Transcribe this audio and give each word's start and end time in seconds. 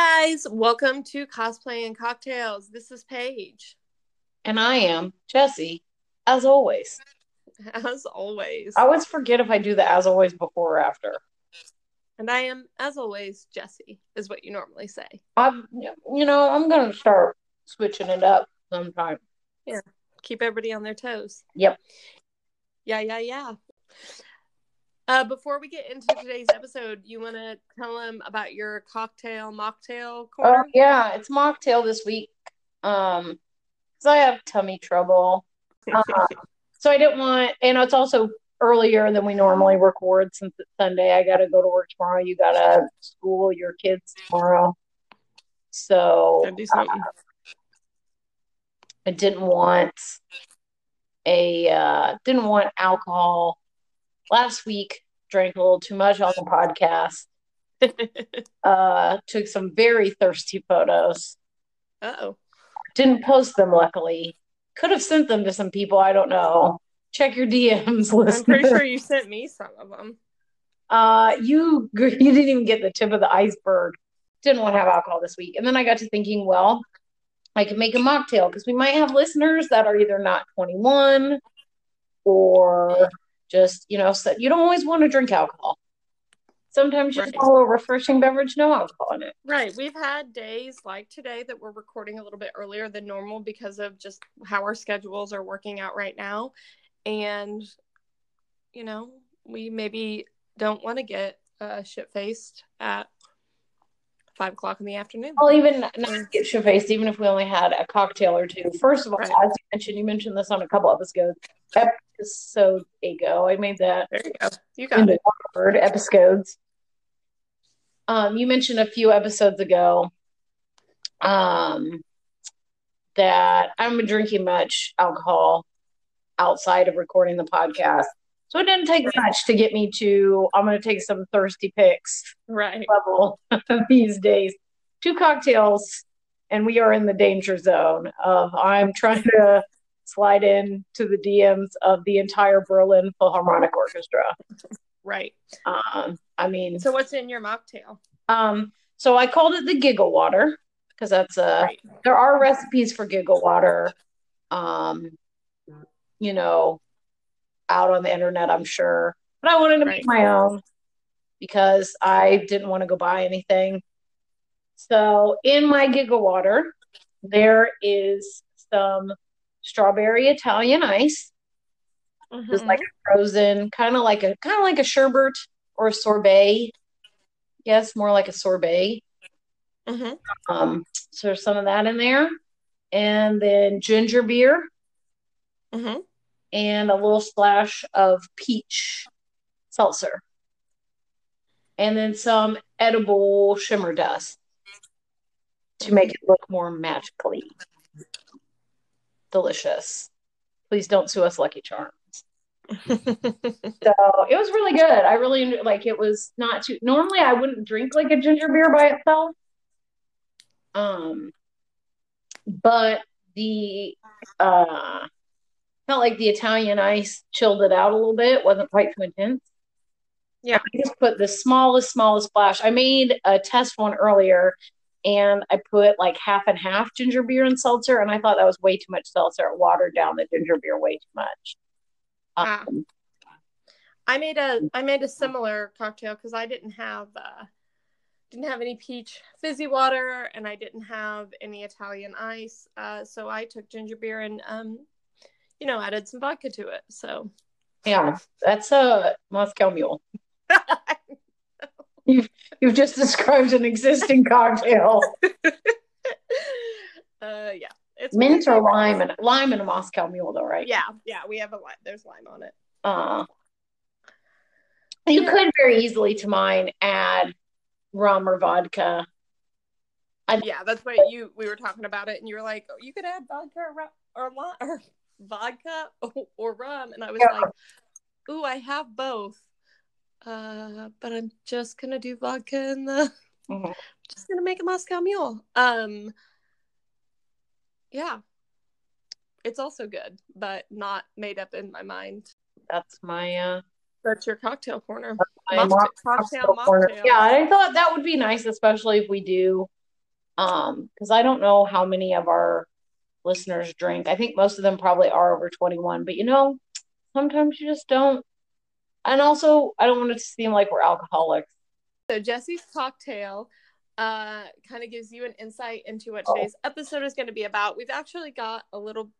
guys, 0.00 0.46
welcome 0.50 1.02
to 1.02 1.26
Cosplay 1.26 1.84
and 1.86 1.96
Cocktails. 1.96 2.70
This 2.70 2.90
is 2.90 3.04
Paige. 3.04 3.76
And 4.46 4.58
I 4.58 4.76
am 4.76 5.12
Jesse, 5.28 5.82
as 6.26 6.46
always. 6.46 6.98
As 7.74 8.06
always. 8.06 8.72
I 8.78 8.82
always 8.82 9.04
forget 9.04 9.40
if 9.40 9.50
I 9.50 9.58
do 9.58 9.74
the 9.74 9.86
as 9.86 10.06
always 10.06 10.32
before 10.32 10.78
or 10.78 10.80
after. 10.80 11.18
And 12.18 12.30
I 12.30 12.44
am, 12.44 12.64
as 12.78 12.96
always, 12.96 13.46
Jesse, 13.52 14.00
is 14.16 14.30
what 14.30 14.42
you 14.42 14.52
normally 14.52 14.86
say. 14.86 15.20
I'm, 15.36 15.68
you 15.70 16.24
know, 16.24 16.48
I'm 16.48 16.70
going 16.70 16.90
to 16.90 16.96
start 16.96 17.36
switching 17.66 18.08
it 18.08 18.22
up 18.22 18.48
sometime. 18.72 19.18
Yeah. 19.66 19.80
Keep 20.22 20.40
everybody 20.40 20.72
on 20.72 20.82
their 20.82 20.94
toes. 20.94 21.44
Yep. 21.54 21.78
Yeah, 22.86 23.00
yeah, 23.00 23.18
yeah. 23.18 23.52
Uh, 25.10 25.24
before 25.24 25.58
we 25.58 25.66
get 25.66 25.90
into 25.90 26.06
today's 26.22 26.46
episode, 26.54 27.00
you 27.04 27.20
want 27.20 27.34
to 27.34 27.58
tell 27.76 27.98
them 27.98 28.22
about 28.24 28.54
your 28.54 28.84
cocktail 28.92 29.52
mocktail 29.52 30.30
corner? 30.30 30.64
Oh 30.64 30.70
yeah, 30.72 31.14
it's 31.14 31.28
mocktail 31.28 31.82
this 31.82 32.02
week. 32.06 32.30
Um, 32.84 33.40
because 33.98 34.06
I 34.06 34.18
have 34.18 34.44
tummy 34.44 34.78
trouble. 34.78 35.44
Uh, 35.92 36.00
so 36.78 36.92
I 36.92 36.96
didn't 36.96 37.18
want, 37.18 37.50
and 37.60 37.76
it's 37.76 37.92
also 37.92 38.28
earlier 38.60 39.10
than 39.10 39.24
we 39.24 39.34
normally 39.34 39.74
record 39.74 40.32
since 40.32 40.54
it's 40.60 40.70
Sunday. 40.80 41.12
I 41.12 41.24
got 41.24 41.38
to 41.38 41.48
go 41.48 41.60
to 41.60 41.66
work 41.66 41.88
tomorrow. 41.88 42.22
You 42.22 42.36
got 42.36 42.52
to 42.52 42.86
school 43.00 43.52
your 43.52 43.72
kids 43.72 44.14
tomorrow. 44.28 44.76
So 45.72 46.42
Gotta 46.44 46.54
do 46.54 46.66
something. 46.66 47.02
I 49.06 49.10
didn't 49.10 49.40
want 49.40 50.00
a 51.26 51.68
uh 51.68 52.16
didn't 52.24 52.44
want 52.44 52.68
alcohol. 52.78 53.58
Last 54.30 54.64
week 54.66 55.02
drank 55.30 55.56
a 55.56 55.60
little 55.60 55.80
too 55.80 55.94
much 55.94 56.20
on 56.20 56.32
the 56.36 56.42
podcast. 56.42 57.26
Uh 58.62 59.16
took 59.26 59.46
some 59.46 59.74
very 59.74 60.10
thirsty 60.10 60.62
photos. 60.68 61.38
oh. 62.02 62.36
Didn't 62.94 63.24
post 63.24 63.56
them 63.56 63.72
luckily. 63.72 64.36
Could 64.76 64.90
have 64.90 65.02
sent 65.02 65.28
them 65.28 65.44
to 65.44 65.52
some 65.52 65.70
people, 65.70 65.98
I 65.98 66.12
don't 66.12 66.28
know. 66.28 66.78
Check 67.10 67.36
your 67.36 67.46
DMs, 67.46 68.12
I'm 68.12 68.44
pretty 68.44 68.68
sure 68.68 68.84
you 68.84 68.98
sent 68.98 69.28
me 69.28 69.46
some 69.46 69.70
of 69.78 69.88
them. 69.88 70.18
Uh 70.90 71.36
you 71.40 71.88
you 71.94 72.10
didn't 72.10 72.48
even 72.48 72.66
get 72.66 72.82
the 72.82 72.92
tip 72.92 73.12
of 73.12 73.20
the 73.20 73.32
iceberg. 73.32 73.94
Didn't 74.42 74.60
want 74.62 74.74
to 74.74 74.78
have 74.78 74.88
alcohol 74.88 75.20
this 75.22 75.36
week. 75.38 75.56
And 75.56 75.66
then 75.66 75.76
I 75.76 75.84
got 75.84 75.98
to 75.98 76.08
thinking, 76.10 76.44
well, 76.44 76.82
I 77.56 77.64
could 77.64 77.78
make 77.78 77.94
a 77.94 77.98
mocktail 77.98 78.48
because 78.48 78.64
we 78.66 78.74
might 78.74 78.94
have 78.94 79.12
listeners 79.12 79.68
that 79.70 79.86
are 79.86 79.96
either 79.96 80.18
not 80.18 80.44
21 80.54 81.40
or 82.24 83.08
just, 83.50 83.86
you 83.88 83.98
know, 83.98 84.12
so 84.12 84.34
you 84.38 84.48
don't 84.48 84.60
always 84.60 84.86
want 84.86 85.02
to 85.02 85.08
drink 85.08 85.32
alcohol. 85.32 85.78
Sometimes 86.72 87.16
you 87.16 87.22
just 87.22 87.34
Right. 87.34 87.42
want 87.42 87.62
a 87.62 87.66
refreshing 87.66 88.20
beverage, 88.20 88.56
no 88.56 88.72
alcohol 88.72 89.08
in 89.14 89.22
it. 89.22 89.34
Right. 89.44 89.74
We've 89.76 89.94
had 89.94 90.32
days 90.32 90.78
like 90.84 91.08
today 91.08 91.42
that 91.42 91.58
we're 91.60 91.72
recording 91.72 92.20
a 92.20 92.22
little 92.22 92.38
bit 92.38 92.52
earlier 92.54 92.88
than 92.88 93.06
normal 93.06 93.40
because 93.40 93.80
of 93.80 93.98
just 93.98 94.22
how 94.46 94.62
our 94.62 94.76
schedules 94.76 95.32
are 95.32 95.42
working 95.42 95.80
out 95.80 95.96
right 95.96 96.16
now. 96.16 96.52
And, 97.04 97.62
you 98.72 98.84
know, 98.84 99.10
we 99.44 99.68
maybe 99.68 100.26
don't 100.58 100.82
want 100.84 100.98
to 100.98 101.02
get 101.02 101.40
uh, 101.60 101.82
shit 101.82 102.12
faced 102.12 102.62
at 102.78 103.08
five 104.38 104.52
o'clock 104.52 104.78
in 104.78 104.86
the 104.86 104.94
afternoon. 104.94 105.34
Well, 105.40 105.52
even 105.52 105.80
not 105.80 106.30
get 106.30 106.46
shit 106.46 106.62
faced, 106.62 106.90
even 106.90 107.08
if 107.08 107.18
we 107.18 107.26
only 107.26 107.46
had 107.46 107.72
a 107.72 107.84
cocktail 107.86 108.36
or 108.38 108.46
two. 108.46 108.70
First 108.80 109.06
of 109.06 109.12
all, 109.12 109.18
Right. 109.18 109.28
as 109.28 109.50
you 109.50 109.64
mentioned, 109.72 109.98
you 109.98 110.04
mentioned 110.04 110.36
this 110.36 110.52
on 110.52 110.62
a 110.62 110.68
couple 110.68 110.88
of 110.88 110.98
episodes. 110.98 111.36
Episode 112.20 112.82
ago, 113.02 113.48
I 113.48 113.56
made 113.56 113.78
that 113.78 114.08
There 114.10 114.20
you 114.24 114.32
go. 114.40 114.48
You 114.76 114.88
got 114.88 115.08
it. 115.08 115.20
word 115.54 115.76
episodes. 115.76 116.58
Um, 118.08 118.36
you 118.36 118.46
mentioned 118.46 118.78
a 118.78 118.86
few 118.86 119.10
episodes 119.10 119.58
ago 119.60 120.10
um, 121.20 122.02
that 123.16 123.70
I'm 123.78 124.04
drinking 124.04 124.44
much 124.44 124.94
alcohol 124.98 125.64
outside 126.38 126.88
of 126.88 126.96
recording 126.96 127.36
the 127.36 127.44
podcast. 127.44 128.04
So 128.48 128.58
it 128.58 128.64
didn't 128.64 128.86
take 128.86 129.06
much 129.16 129.46
to 129.46 129.54
get 129.54 129.72
me 129.72 129.90
to, 129.96 130.48
I'm 130.54 130.64
going 130.64 130.76
to 130.80 130.82
take 130.86 131.00
some 131.02 131.24
thirsty 131.32 131.72
pics 131.76 132.34
Right. 132.48 132.84
level 132.88 133.38
these 133.88 134.18
days. 134.18 134.54
Two 135.00 135.14
cocktails, 135.14 136.04
and 136.50 136.66
we 136.66 136.80
are 136.80 136.92
in 136.92 137.06
the 137.06 137.14
danger 137.14 137.56
zone 137.56 138.10
of 138.22 138.54
I'm 138.54 138.92
trying 138.92 139.22
to 139.22 139.62
slide 140.10 140.42
in 140.44 140.84
to 140.94 141.06
the 141.08 141.16
DMs 141.18 141.70
of 141.82 142.04
the 142.04 142.18
entire 142.18 142.60
Berlin 142.66 143.12
Philharmonic 143.18 143.76
Orchestra. 143.76 144.24
Right. 145.04 145.34
Um, 145.66 146.18
I 146.36 146.48
mean, 146.48 146.78
So 146.78 146.92
what's 146.92 147.12
in 147.12 147.28
your 147.28 147.40
mocktail? 147.40 147.98
um, 148.28 148.72
so 148.96 149.16
I 149.16 149.26
called 149.26 149.54
it 149.54 149.66
the 149.66 149.78
giggle 149.78 150.12
water 150.12 150.58
because 150.90 151.08
that's 151.10 151.38
a. 151.38 151.62
Right. 151.64 151.78
There 152.04 152.16
are 152.16 152.38
recipes 152.40 152.92
for 152.92 153.06
giggle 153.06 153.40
water, 153.40 153.90
um, 154.50 155.10
you 156.18 156.34
know, 156.34 156.80
out 157.68 157.90
on 157.90 158.02
the 158.02 158.12
internet, 158.12 158.50
I'm 158.50 158.64
sure. 158.64 159.16
But 159.40 159.52
I 159.52 159.60
wanted 159.60 159.78
to 159.78 159.86
make 159.86 160.04
my 160.04 160.26
own 160.26 160.60
because 161.38 161.96
I 162.02 162.44
didn't 162.46 162.68
want 162.68 162.82
to 162.82 162.86
go 162.86 162.96
buy 162.96 163.24
anything. 163.24 163.82
So 164.76 165.38
in 165.44 165.66
my 165.66 165.86
giggle 165.88 166.20
water, 166.22 166.74
there 167.22 167.70
is 167.80 168.42
some 168.72 169.12
strawberry 169.70 170.28
Italian 170.28 170.82
ice. 170.82 171.32
It's 172.32 172.62
Mhm. 172.62 172.66
like 172.66 172.80
a 172.80 172.90
frozen, 173.04 173.70
kind 173.70 173.96
of 173.96 174.02
like 174.02 174.22
a 174.24 174.36
kind 174.36 174.56
of 174.56 174.62
like 174.62 174.78
a 174.78 174.84
sherbet 174.84 175.34
or 175.76 175.88
a 175.88 175.92
sorbet. 175.92 176.72
Yes, 177.64 177.94
more 177.94 178.10
like 178.10 178.28
a 178.28 178.32
sorbet. 178.32 179.02
Mhm. 179.86 180.18
Um, 180.48 180.84
so 181.12 181.28
there's 181.28 181.42
some 181.42 181.56
of 181.56 181.64
that 181.66 181.86
in 181.86 181.96
there, 181.96 182.28
and 182.92 183.40
then 183.40 183.80
ginger 183.80 184.22
beer 184.22 184.68
Mhm. 185.72 186.04
and 186.52 186.90
a 186.90 186.94
little 186.94 187.20
splash 187.20 187.84
of 187.94 188.22
peach 188.36 189.06
seltzer, 189.68 190.20
and 191.78 191.96
then 191.96 192.14
some 192.14 192.58
edible 192.78 193.56
shimmer 193.56 193.92
dust 193.92 194.36
to 195.80 195.94
make 195.94 196.10
it 196.10 196.20
look 196.28 196.48
more 196.48 196.70
magically 196.70 197.42
delicious. 199.30 200.10
Please 200.68 200.88
don't 200.88 201.10
sue 201.10 201.24
us, 201.24 201.38
Lucky 201.38 201.62
Charms. 201.62 201.92
So 203.82 203.92
it 204.28 204.36
was 204.36 204.50
really 204.50 204.78
good. 204.78 204.82
I 204.84 205.14
really 205.14 205.60
like 205.62 205.86
it 205.86 205.98
was 205.98 206.32
not 206.36 206.62
too 206.62 206.78
normally 206.82 207.18
I 207.18 207.32
wouldn't 207.32 207.66
drink 207.66 207.94
like 207.94 208.10
a 208.10 208.20
ginger 208.20 208.46
beer 208.48 208.72
by 208.72 208.90
itself. 208.90 209.34
Um 210.74 211.32
but 212.46 213.00
the 213.34 213.96
uh 214.38 215.06
felt 215.86 216.00
like 216.00 216.18
the 216.18 216.28
Italian 216.28 216.78
ice 216.78 217.24
chilled 217.32 217.62
it 217.62 217.72
out 217.72 217.92
a 217.92 217.96
little 217.96 218.14
bit, 218.14 218.44
wasn't 218.44 218.70
quite 218.70 218.94
too 218.94 219.02
intense. 219.02 219.40
Yeah. 220.42 220.58
I 220.58 220.78
just 220.78 220.98
put 220.98 221.18
the 221.18 221.28
smallest, 221.28 221.90
smallest 221.90 222.28
splash. 222.28 222.62
I 222.62 222.70
made 222.70 223.18
a 223.24 223.38
test 223.38 223.76
one 223.76 223.94
earlier 223.94 224.54
and 225.04 225.44
I 225.50 225.60
put 225.70 225.98
like 225.98 226.16
half 226.18 226.42
and 226.46 226.58
half 226.58 226.94
ginger 226.94 227.22
beer 227.22 227.44
and 227.44 227.58
seltzer, 227.58 227.98
and 227.98 228.10
I 228.10 228.18
thought 228.18 228.36
that 228.36 228.46
was 228.46 228.60
way 228.60 228.76
too 228.76 228.90
much 228.90 229.06
seltzer. 229.06 229.44
It 229.46 229.58
watered 229.58 229.94
down 229.94 230.16
the 230.16 230.26
ginger 230.32 230.56
beer 230.60 230.78
way 230.78 230.98
too 230.98 231.08
much. 231.14 231.56
Um, 232.36 232.86
I 234.06 234.18
made 234.18 234.38
a 234.38 234.60
I 234.74 234.82
made 234.82 235.02
a 235.02 235.08
similar 235.08 235.72
cocktail 235.78 236.14
because 236.14 236.34
I 236.34 236.46
didn't 236.46 236.72
have 236.72 237.08
uh, 237.16 237.44
didn't 238.30 238.48
have 238.48 238.60
any 238.60 238.76
peach 238.76 239.20
fizzy 239.40 239.66
water 239.66 240.30
and 240.34 240.46
I 240.46 240.54
didn't 240.54 240.82
have 240.82 241.32
any 241.40 241.64
Italian 241.64 242.14
ice. 242.18 242.68
Uh, 242.76 243.04
so 243.04 243.28
I 243.28 243.44
took 243.44 243.68
ginger 243.68 243.96
beer 243.96 244.20
and 244.20 244.42
um, 244.46 244.78
you 245.58 245.66
know, 245.66 245.80
added 245.80 246.08
some 246.08 246.20
vodka 246.20 246.50
to 246.50 246.68
it. 246.68 246.82
So 246.88 247.30
Yeah, 247.84 248.18
that's 248.40 248.72
a 248.72 249.16
Moscow 249.30 249.70
Mule. 249.70 250.00
You've 252.10 252.28
you've 252.60 252.74
just 252.74 252.96
described 252.96 253.52
an 253.52 253.64
existing 253.64 254.24
cocktail. 254.24 255.00
uh, 257.22 257.50
yeah, 257.54 257.68
it's 257.96 258.16
Mint 258.16 258.48
or 258.48 258.60
lime 258.60 259.00
and 259.00 259.14
lime 259.20 259.52
and 259.52 259.62
a 259.62 259.64
Moscow 259.64 260.08
Mule, 260.08 260.32
though, 260.32 260.44
right? 260.44 260.66
Yeah, 260.66 260.82
yeah, 261.04 261.20
we 261.28 261.38
have 261.38 261.52
a 261.52 261.56
lime. 261.56 261.76
There's 261.84 262.04
lime 262.04 262.26
on 262.28 262.42
it. 262.42 262.52
Uh, 262.82 263.26
you 265.06 265.22
Yeah. 265.22 265.30
could 265.30 265.50
very 265.56 265.84
easily 265.84 266.14
to 266.16 266.28
mine 266.28 266.72
add 266.80 267.34
rum 267.92 268.28
or 268.28 268.38
vodka. 268.38 269.06
Yeah, 270.42 270.62
that's 270.64 270.84
what 270.84 271.10
you 271.10 271.32
we 271.36 271.46
were 271.48 271.56
talking 271.56 271.84
about 271.84 272.08
it, 272.08 272.20
and 272.20 272.28
you 272.28 272.36
were 272.36 272.42
like, 272.42 272.66
oh, 272.70 272.76
you 272.80 272.92
could 272.92 273.04
add 273.04 273.24
vodka 273.28 273.58
or, 273.58 273.74
ru- 273.76 273.88
or, 274.14 274.32
or 274.60 274.80
vodka 275.20 275.88
or, 276.00 276.12
or 276.36 276.54
rum, 276.54 276.92
and 276.92 277.02
I 277.04 277.10
was 277.10 277.20
Yeah. 277.20 277.40
like, 277.40 277.50
ooh, 278.30 278.44
I 278.44 278.56
have 278.56 278.94
both, 278.94 279.40
uh, 280.26 280.88
but 281.00 281.12
I'm 281.12 281.30
just 281.44 281.80
gonna 281.80 281.98
do 281.98 282.16
vodka 282.16 282.56
and 282.56 282.86
the 282.88 283.12
Mhm. 283.48 283.74
just 284.14 284.28
gonna 284.28 284.42
make 284.42 284.60
a 284.60 284.64
Moscow 284.64 285.00
Mule. 285.00 285.44
Um, 285.56 286.12
yeah, 287.90 288.20
it's 289.44 289.58
also 289.58 289.86
good, 289.86 290.20
but 290.36 290.66
not 290.70 291.04
made 291.16 291.38
up 291.38 291.54
in 291.54 291.70
my 291.72 291.82
mind. 291.82 292.30
That's 292.70 292.98
my 293.02 293.34
uh 293.36 293.60
That's 294.04 294.26
your 294.26 294.36
cocktail 294.36 294.80
corner. 294.80 295.16
Mocktail- 295.52 295.68
mock- 295.68 295.94
cocktail 296.02 296.42
mocktail 296.42 296.64
corner. 296.64 296.88
Yeah, 297.04 297.18
I 297.18 297.46
thought 297.48 297.74
that 297.74 297.92
would 297.92 298.04
be 298.04 298.16
nice, 298.16 298.46
especially 298.46 298.98
if 298.98 299.08
we 299.08 299.20
do 299.22 299.68
Um, 300.38 300.88
because 300.94 301.10
I 301.10 301.22
don't 301.22 301.40
know 301.42 301.64
how 301.66 301.84
many 301.84 302.14
of 302.14 302.26
our 302.28 302.66
listeners 303.24 303.74
drink. 303.74 304.08
I 304.08 304.16
think 304.16 304.36
most 304.36 304.56
of 304.58 304.62
them 304.62 304.78
probably 304.78 305.10
are 305.10 305.36
over 305.36 305.50
21, 305.50 306.04
but 306.04 306.14
you 306.14 306.24
know, 306.24 306.56
sometimes 307.12 307.60
you 307.60 307.66
just 307.68 307.88
don't. 307.88 308.24
And 309.04 309.20
also, 309.20 309.72
I 309.78 309.86
don't 309.86 309.98
want 309.98 310.10
it 310.10 310.14
to 310.14 310.20
seem 310.20 310.52
like 310.52 310.70
we're 310.70 310.82
alcoholics. 310.82 311.48
So 312.10 312.18
Jesse's 312.20 312.62
cocktail 312.74 313.48
uh, 313.96 314.44
kind 314.68 314.82
of 314.82 314.90
gives 314.90 315.12
you 315.12 315.24
an 315.24 315.32
insight 315.38 315.82
into 315.86 316.12
what 316.12 316.24
oh. 316.26 316.34
today's 316.34 316.54
oh. 316.56 316.68
episode 316.68 317.02
is 317.02 317.14
going 317.14 317.28
to 317.28 317.32
be 317.32 317.44
about. 317.44 317.76
We've 317.76 317.90
actually 317.90 318.30
got 318.30 318.64
a 318.72 318.78
little, 318.78 319.10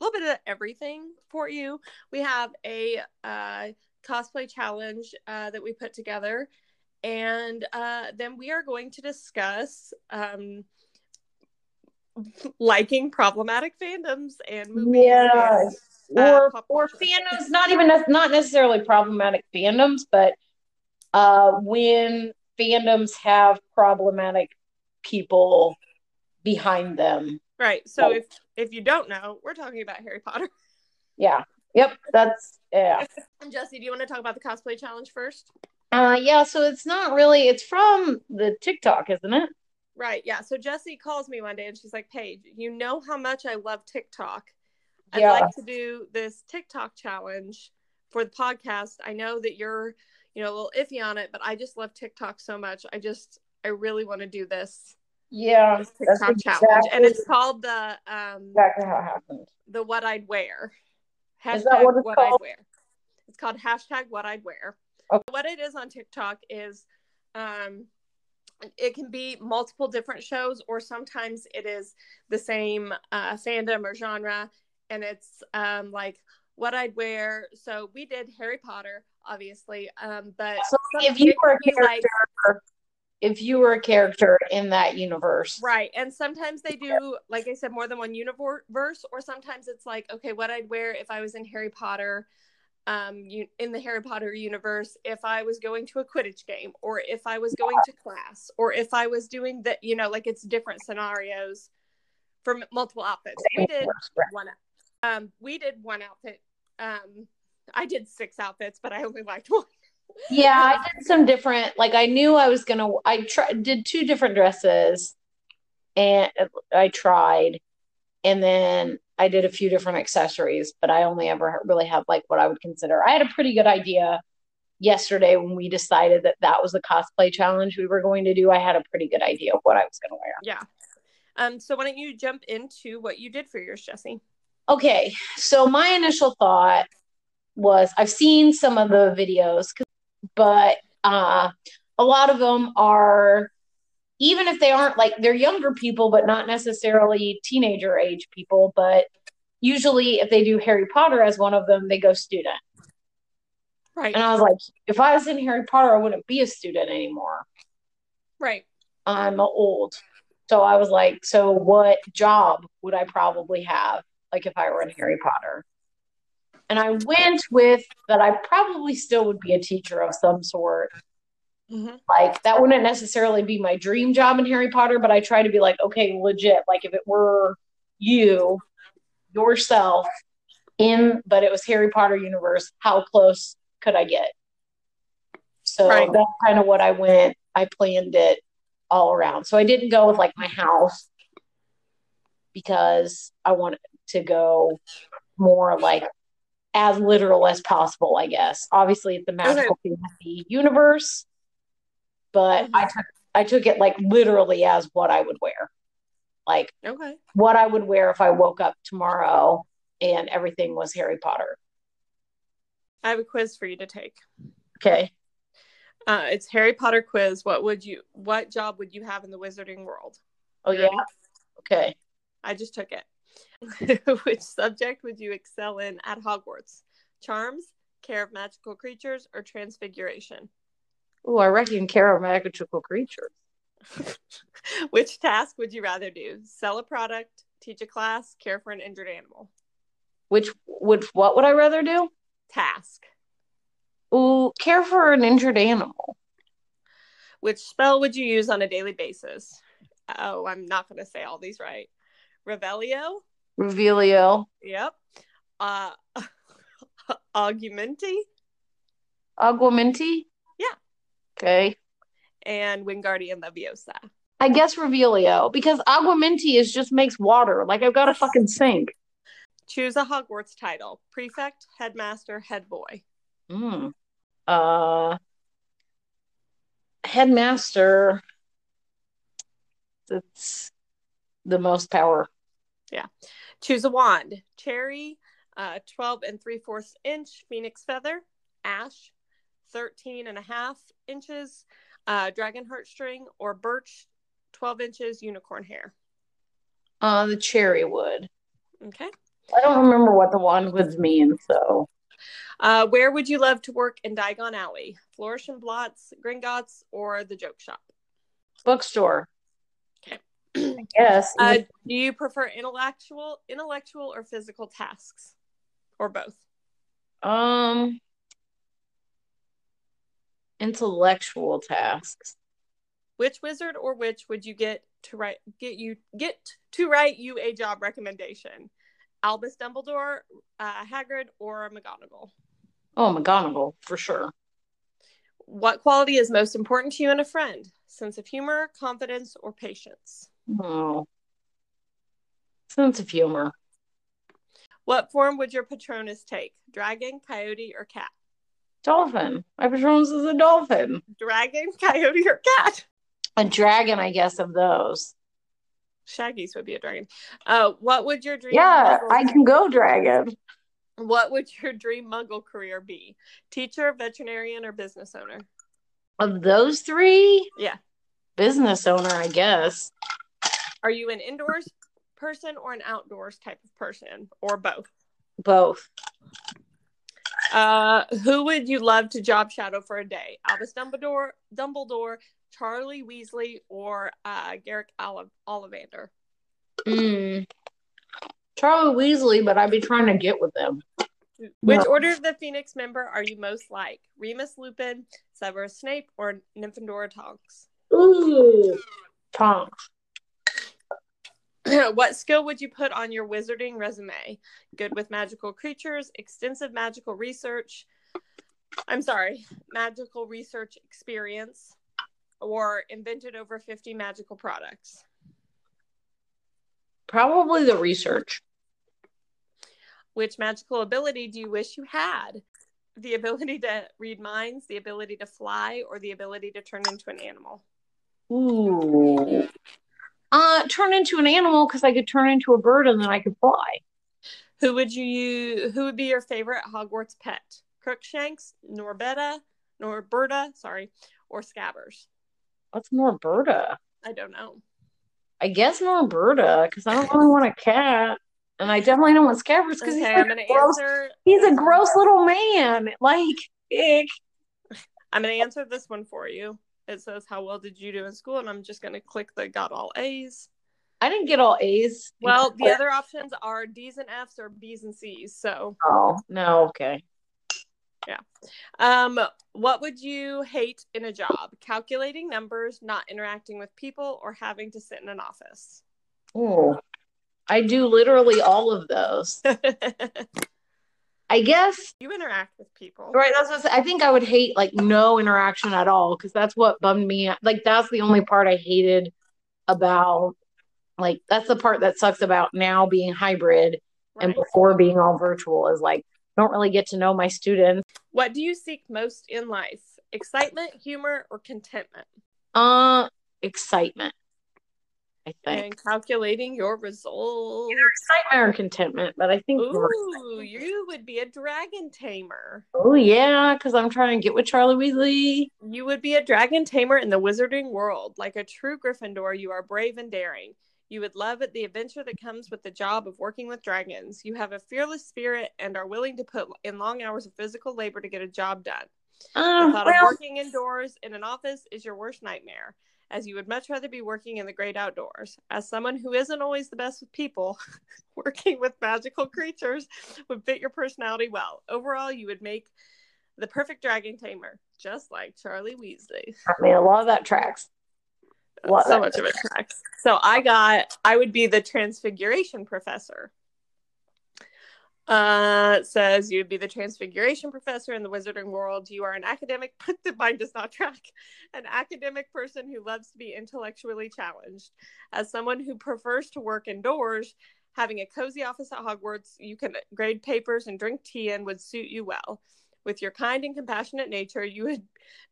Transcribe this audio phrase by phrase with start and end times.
[0.00, 1.80] little bit of everything for you.
[2.10, 3.68] We have a uh,
[4.06, 6.48] cosplay challenge uh, that we put together,
[7.02, 10.64] and uh, then we are going to discuss um,
[12.58, 15.04] liking problematic fandoms and movies.
[15.04, 15.68] Yeah.
[16.16, 20.34] And, uh, or or fandoms, not even not necessarily problematic fandoms, but
[21.14, 24.50] uh, when fandoms have problematic
[25.02, 25.76] people
[26.42, 27.40] behind them.
[27.58, 27.88] Right.
[27.88, 28.26] So if
[28.56, 30.48] if you don't know, we're talking about Harry Potter.
[31.18, 31.44] Yeah.
[31.74, 31.92] Yep.
[32.14, 33.04] That's yeah.
[33.42, 35.50] And Jesse, do you want to talk about the cosplay challenge first?
[35.92, 39.50] Uh yeah, so it's not really it's from the TikTok, isn't it?
[39.94, 40.22] Right.
[40.24, 40.40] Yeah.
[40.40, 43.56] So Jesse calls me one day and she's like, Paige, you know how much I
[43.56, 44.42] love TikTok.
[45.12, 45.32] I'd yeah.
[45.32, 47.70] like to do this TikTok challenge
[48.10, 48.96] for the podcast.
[49.04, 49.94] I know that you're,
[50.34, 52.86] you know, a little iffy on it, but I just love TikTok so much.
[52.92, 54.96] I just, I really want to do this.
[55.30, 55.78] Yeah.
[55.78, 56.86] This TikTok exactly, challenge.
[56.92, 59.48] And it's called the, um, exactly how it happened.
[59.68, 60.72] The What I'd Wear.
[61.44, 62.34] Hashtag is that what, it's what called?
[62.34, 62.56] I'd Wear.
[63.28, 64.76] It's called hashtag What I'd Wear.
[65.12, 65.22] Okay.
[65.30, 66.86] What it is on TikTok is,
[67.34, 67.86] um,
[68.78, 71.94] it can be multiple different shows or sometimes it is
[72.28, 74.50] the same uh, fandom or genre
[74.92, 76.18] and it's um, like
[76.54, 77.46] what i'd wear.
[77.54, 82.08] So we did harry potter obviously um, but so if you were a character
[82.46, 82.56] like,
[83.20, 85.60] if you were a character in that universe.
[85.62, 89.86] Right and sometimes they do like i said more than one universe or sometimes it's
[89.86, 92.26] like okay what i'd wear if i was in harry potter
[92.86, 96.72] um you, in the Harry Potter universe if I was going to a Quidditch game
[96.82, 100.10] or if I was going to class or if I was doing that you know
[100.10, 101.70] like it's different scenarios
[102.42, 103.42] for multiple outfits.
[103.56, 103.86] We did
[104.32, 104.48] one
[105.02, 106.40] um we did one outfit.
[106.78, 107.26] Um
[107.74, 109.64] I did six outfits but I only liked one.
[110.30, 113.86] yeah, I did some different like I knew I was going to I tried did
[113.86, 115.14] two different dresses
[115.96, 116.30] and
[116.74, 117.60] I tried
[118.24, 122.24] and then I did a few different accessories, but I only ever really had like
[122.28, 123.06] what I would consider.
[123.06, 124.20] I had a pretty good idea
[124.78, 128.50] yesterday when we decided that that was the cosplay challenge we were going to do.
[128.50, 130.34] I had a pretty good idea of what I was going to wear.
[130.42, 130.60] Yeah.
[131.36, 131.60] Um.
[131.60, 134.20] So why don't you jump into what you did for yours, Jesse?
[134.68, 135.12] Okay.
[135.36, 136.86] So my initial thought
[137.54, 139.68] was I've seen some of the videos,
[140.34, 141.50] but uh,
[141.98, 143.50] a lot of them are
[144.18, 148.72] even if they aren't like they're younger people, but not necessarily teenager age people.
[148.76, 149.06] But
[149.60, 152.54] usually, if they do Harry Potter as one of them, they go student.
[153.94, 154.14] Right.
[154.14, 154.56] And I was like,
[154.86, 157.44] if I was in Harry Potter, I wouldn't be a student anymore.
[158.38, 158.64] Right.
[159.04, 159.94] I'm old.
[160.48, 164.82] So I was like, so what job would I probably have, like if I were
[164.82, 165.64] in Harry Potter?
[166.68, 170.90] And I went with that I probably still would be a teacher of some sort
[171.72, 171.96] Mm-hmm.
[172.08, 175.48] Like that wouldn't necessarily be my dream job in Harry Potter, but I try to
[175.48, 176.58] be like, okay, legit.
[176.68, 177.56] Like if it were
[177.98, 178.58] you,
[179.34, 180.06] yourself,
[180.76, 184.32] in, but it was Harry Potter universe, how close could I get?
[185.62, 186.12] So right.
[186.12, 187.36] that's kind of what I went.
[187.54, 188.40] I planned it
[188.90, 189.46] all around.
[189.46, 191.08] So I didn't go with like my house
[192.52, 193.78] because I wanted
[194.08, 194.80] to go
[195.36, 196.04] more like
[196.74, 198.66] as literal as possible, I guess.
[198.72, 199.94] Obviously, it's a magical okay.
[199.96, 201.26] fantasy universe
[202.32, 202.74] but mm-hmm.
[202.74, 205.70] I took I took it like literally as what I would wear.
[206.46, 207.14] Like okay.
[207.34, 209.64] what I would wear if I woke up tomorrow
[210.00, 211.56] and everything was Harry Potter.
[213.04, 214.16] I have a quiz for you to take.
[214.78, 215.12] Okay.
[216.06, 217.44] Uh, it's Harry Potter quiz.
[217.44, 220.18] What would you what job would you have in the wizarding world?
[220.64, 220.88] Oh yeah.
[221.60, 221.94] Okay.
[222.42, 223.04] I just took it.
[224.24, 226.82] Which subject would you excel in at Hogwarts?
[227.20, 227.64] Charms,
[228.02, 230.48] care of magical creatures, or transfiguration?
[231.24, 233.30] Oh, I reckon care of magical creatures.
[234.90, 236.40] Which task would you rather do?
[236.44, 239.50] Sell a product, teach a class, care for an injured animal?
[240.28, 242.08] Which would what would I rather do?
[242.48, 243.06] Task.
[244.14, 246.16] Ooh, care for an injured animal.
[247.40, 249.60] Which spell would you use on a daily basis?
[250.18, 251.88] Oh, I'm not going to say all these right.
[252.46, 253.20] Revelio.
[253.58, 254.46] Revelio.
[254.62, 254.94] Yep.
[255.60, 255.90] Uh,
[257.34, 258.14] Aguamenti.
[259.38, 260.26] Aguamenti.
[260.58, 260.66] Yeah.
[261.38, 261.76] Okay.
[262.44, 263.94] And Wingardium Leviosa.
[264.40, 267.64] I guess Revelio because Aguamenti is just makes water.
[267.66, 268.92] Like I've got a fucking sink.
[269.68, 273.02] Choose a Hogwarts title: prefect, headmaster, head boy.
[273.48, 273.88] Hmm.
[274.46, 275.18] Uh.
[277.04, 278.22] Headmaster.
[280.08, 280.72] that's
[281.44, 282.28] the most power.
[282.90, 283.06] Yeah.
[283.62, 284.42] Choose a wand.
[284.56, 285.18] Cherry,
[285.56, 288.22] uh, 12 and 3 fourths inch phoenix feather,
[288.64, 289.12] ash,
[289.72, 291.64] 13 and a half inches,
[292.06, 294.06] uh, dragon heartstring, or birch,
[294.52, 295.94] 12 inches unicorn hair.
[297.00, 298.28] Uh, the cherry wood.
[298.84, 299.08] Okay.
[299.54, 301.88] I don't remember what the wand woods mean, so.
[302.58, 304.96] Uh, where would you love to work in Diagon Alley?
[305.14, 307.80] Flourish and Blotts, Gringotts, or the Joke Shop?
[308.64, 309.28] Bookstore.
[310.54, 311.34] Guess.
[311.38, 315.34] Uh, do you prefer intellectual, intellectual, or physical tasks,
[315.98, 316.34] or both?
[317.22, 318.00] Um,
[320.60, 322.36] intellectual tasks.
[323.16, 326.36] Which wizard or witch would you get to write get you get
[326.72, 328.70] to write you a job recommendation?
[329.22, 330.18] Albus Dumbledore,
[330.58, 332.30] uh, Hagrid, or McGonagall?
[332.96, 334.32] Oh, McGonagall for sure.
[335.38, 337.64] What quality is most important to you in a friend?
[337.86, 340.28] Sense of humor, confidence, or patience?
[340.60, 341.06] Oh,
[342.68, 343.52] sense of humor.
[344.84, 346.54] What form would your Patronus take?
[346.70, 348.10] Dragon, coyote, or cat?
[348.82, 349.44] Dolphin.
[349.58, 351.02] My Patronus is a dolphin.
[351.18, 352.84] Dragon, coyote, or cat?
[353.36, 355.14] A dragon, I guess, of those.
[356.04, 357.06] Shaggy's would be a dragon.
[357.46, 358.54] Uh, what would your dream?
[358.54, 360.36] Yeah, I can go dragon.
[360.96, 363.16] What would your dream muggle career be?
[363.50, 365.38] Teacher, veterinarian, or business owner?
[366.18, 367.48] Of those three?
[367.56, 367.76] Yeah.
[368.36, 369.92] Business owner, I guess.
[370.82, 371.68] Are you an indoors
[372.16, 374.86] person or an outdoors type of person, or both?
[375.42, 375.88] Both.
[377.52, 380.38] Uh, who would you love to job shadow for a day?
[380.48, 382.16] Albus Dumbledore, Dumbledore,
[382.50, 386.08] Charlie Weasley, or uh, Garrick Oliv- Ollivander?
[386.86, 387.46] Mm.
[388.56, 390.80] Charlie Weasley, but I'd be trying to get with them.
[391.60, 391.84] Which no.
[391.84, 394.00] Order of the Phoenix member are you most like?
[394.18, 397.68] Remus Lupin, Severus Snape, or Nymphadora Tonks?
[397.92, 398.78] Ooh,
[399.32, 399.90] Tonks.
[401.94, 404.38] what skill would you put on your wizarding resume?
[404.76, 407.86] Good with magical creatures, extensive magical research.
[408.88, 411.76] I'm sorry, magical research experience,
[412.40, 415.04] or invented over 50 magical products?
[417.06, 418.42] Probably the research.
[420.14, 422.42] Which magical ability do you wish you had?
[422.96, 427.08] The ability to read minds, the ability to fly, or the ability to turn into
[427.08, 427.62] an animal?
[428.30, 429.48] Ooh.
[430.32, 433.20] Uh, turn into an animal because I could turn into a bird and then I
[433.20, 433.80] could fly.
[434.60, 435.70] Who would you?
[435.74, 437.42] Who would be your favorite Hogwarts pet?
[437.82, 439.38] Crookshanks, Norbetta,
[439.82, 440.90] Norberta, sorry,
[441.28, 442.06] or Scabbers?
[442.70, 443.76] What's Norberta?
[444.04, 444.56] I don't know.
[445.40, 448.18] I guess Norberta because I don't really want a cat,
[448.58, 451.10] and I definitely don't want Scabbers because okay, he's, like gross, answer...
[451.24, 452.88] he's a gross little man.
[453.00, 453.36] Like,
[453.70, 454.06] ick.
[455.12, 456.58] I'm gonna answer this one for you.
[456.88, 459.48] It says, "How well did you do in school?" And I'm just gonna click the
[459.48, 460.48] got all A's.
[461.00, 462.12] I didn't get all A's.
[462.20, 465.34] Well, the other options are D's and F's or B's and C's.
[465.34, 465.76] So.
[465.84, 466.68] Oh no!
[466.68, 467.02] Okay.
[468.06, 468.18] Yeah.
[468.78, 469.20] Um,
[469.52, 471.50] what would you hate in a job?
[471.60, 475.82] Calculating numbers, not interacting with people, or having to sit in an office?
[476.34, 476.78] Oh,
[477.48, 479.42] I do literally all of those.
[481.32, 483.32] I guess you interact with people, right?
[483.34, 484.02] That's what I think.
[484.02, 487.28] I would hate like no interaction at all because that's what bummed me.
[487.28, 487.38] Out.
[487.42, 489.14] Like that's the only part I hated
[489.66, 490.36] about.
[490.98, 493.80] Like that's the part that sucks about now being hybrid
[494.14, 494.26] right.
[494.26, 496.04] and before being all virtual is like
[496.36, 497.88] don't really get to know my students.
[498.10, 499.80] What do you seek most in life?
[500.12, 502.06] Excitement, humor, or contentment?
[502.54, 503.08] Uh,
[503.40, 504.12] excitement.
[505.26, 505.64] I think.
[505.64, 507.72] And calculating your results.
[507.72, 509.60] Either excitement or contentment, but I think.
[509.60, 512.64] Ooh, you would be a dragon tamer.
[512.74, 515.48] Oh yeah, because I'm trying to get with Charlie Weasley.
[515.64, 519.38] You would be a dragon tamer in the wizarding world, like a true Gryffindor.
[519.38, 520.54] You are brave and daring.
[520.88, 524.22] You would love it, the adventure that comes with the job of working with dragons.
[524.24, 527.74] You have a fearless spirit and are willing to put in long hours of physical
[527.74, 528.84] labor to get a job done.
[529.34, 532.74] Uh, the thought well, of working indoors in an office is your worst nightmare
[533.12, 535.38] as you would much rather be working in the great outdoors.
[535.50, 537.58] As someone who isn't always the best with people,
[538.16, 539.86] working with magical creatures
[540.28, 541.62] would fit your personality well.
[541.68, 542.66] Overall, you would make
[543.36, 546.34] the perfect dragon tamer, just like Charlie Weasley.
[546.48, 547.68] I mean, a lot of that tracks.
[548.66, 549.80] so much of it tracks.
[550.00, 553.30] So I got, I would be the transfiguration professor.
[555.08, 558.88] Uh, says you'd be the transfiguration professor in the wizarding world.
[558.88, 561.00] You are an academic, but the mind does not track.
[561.54, 564.70] An academic person who loves to be intellectually challenged.
[565.12, 567.34] As someone who prefers to work indoors,
[567.72, 571.60] having a cozy office at Hogwarts you can grade papers and drink tea in would
[571.60, 572.40] suit you well.
[572.84, 574.82] With your kind and compassionate nature, you would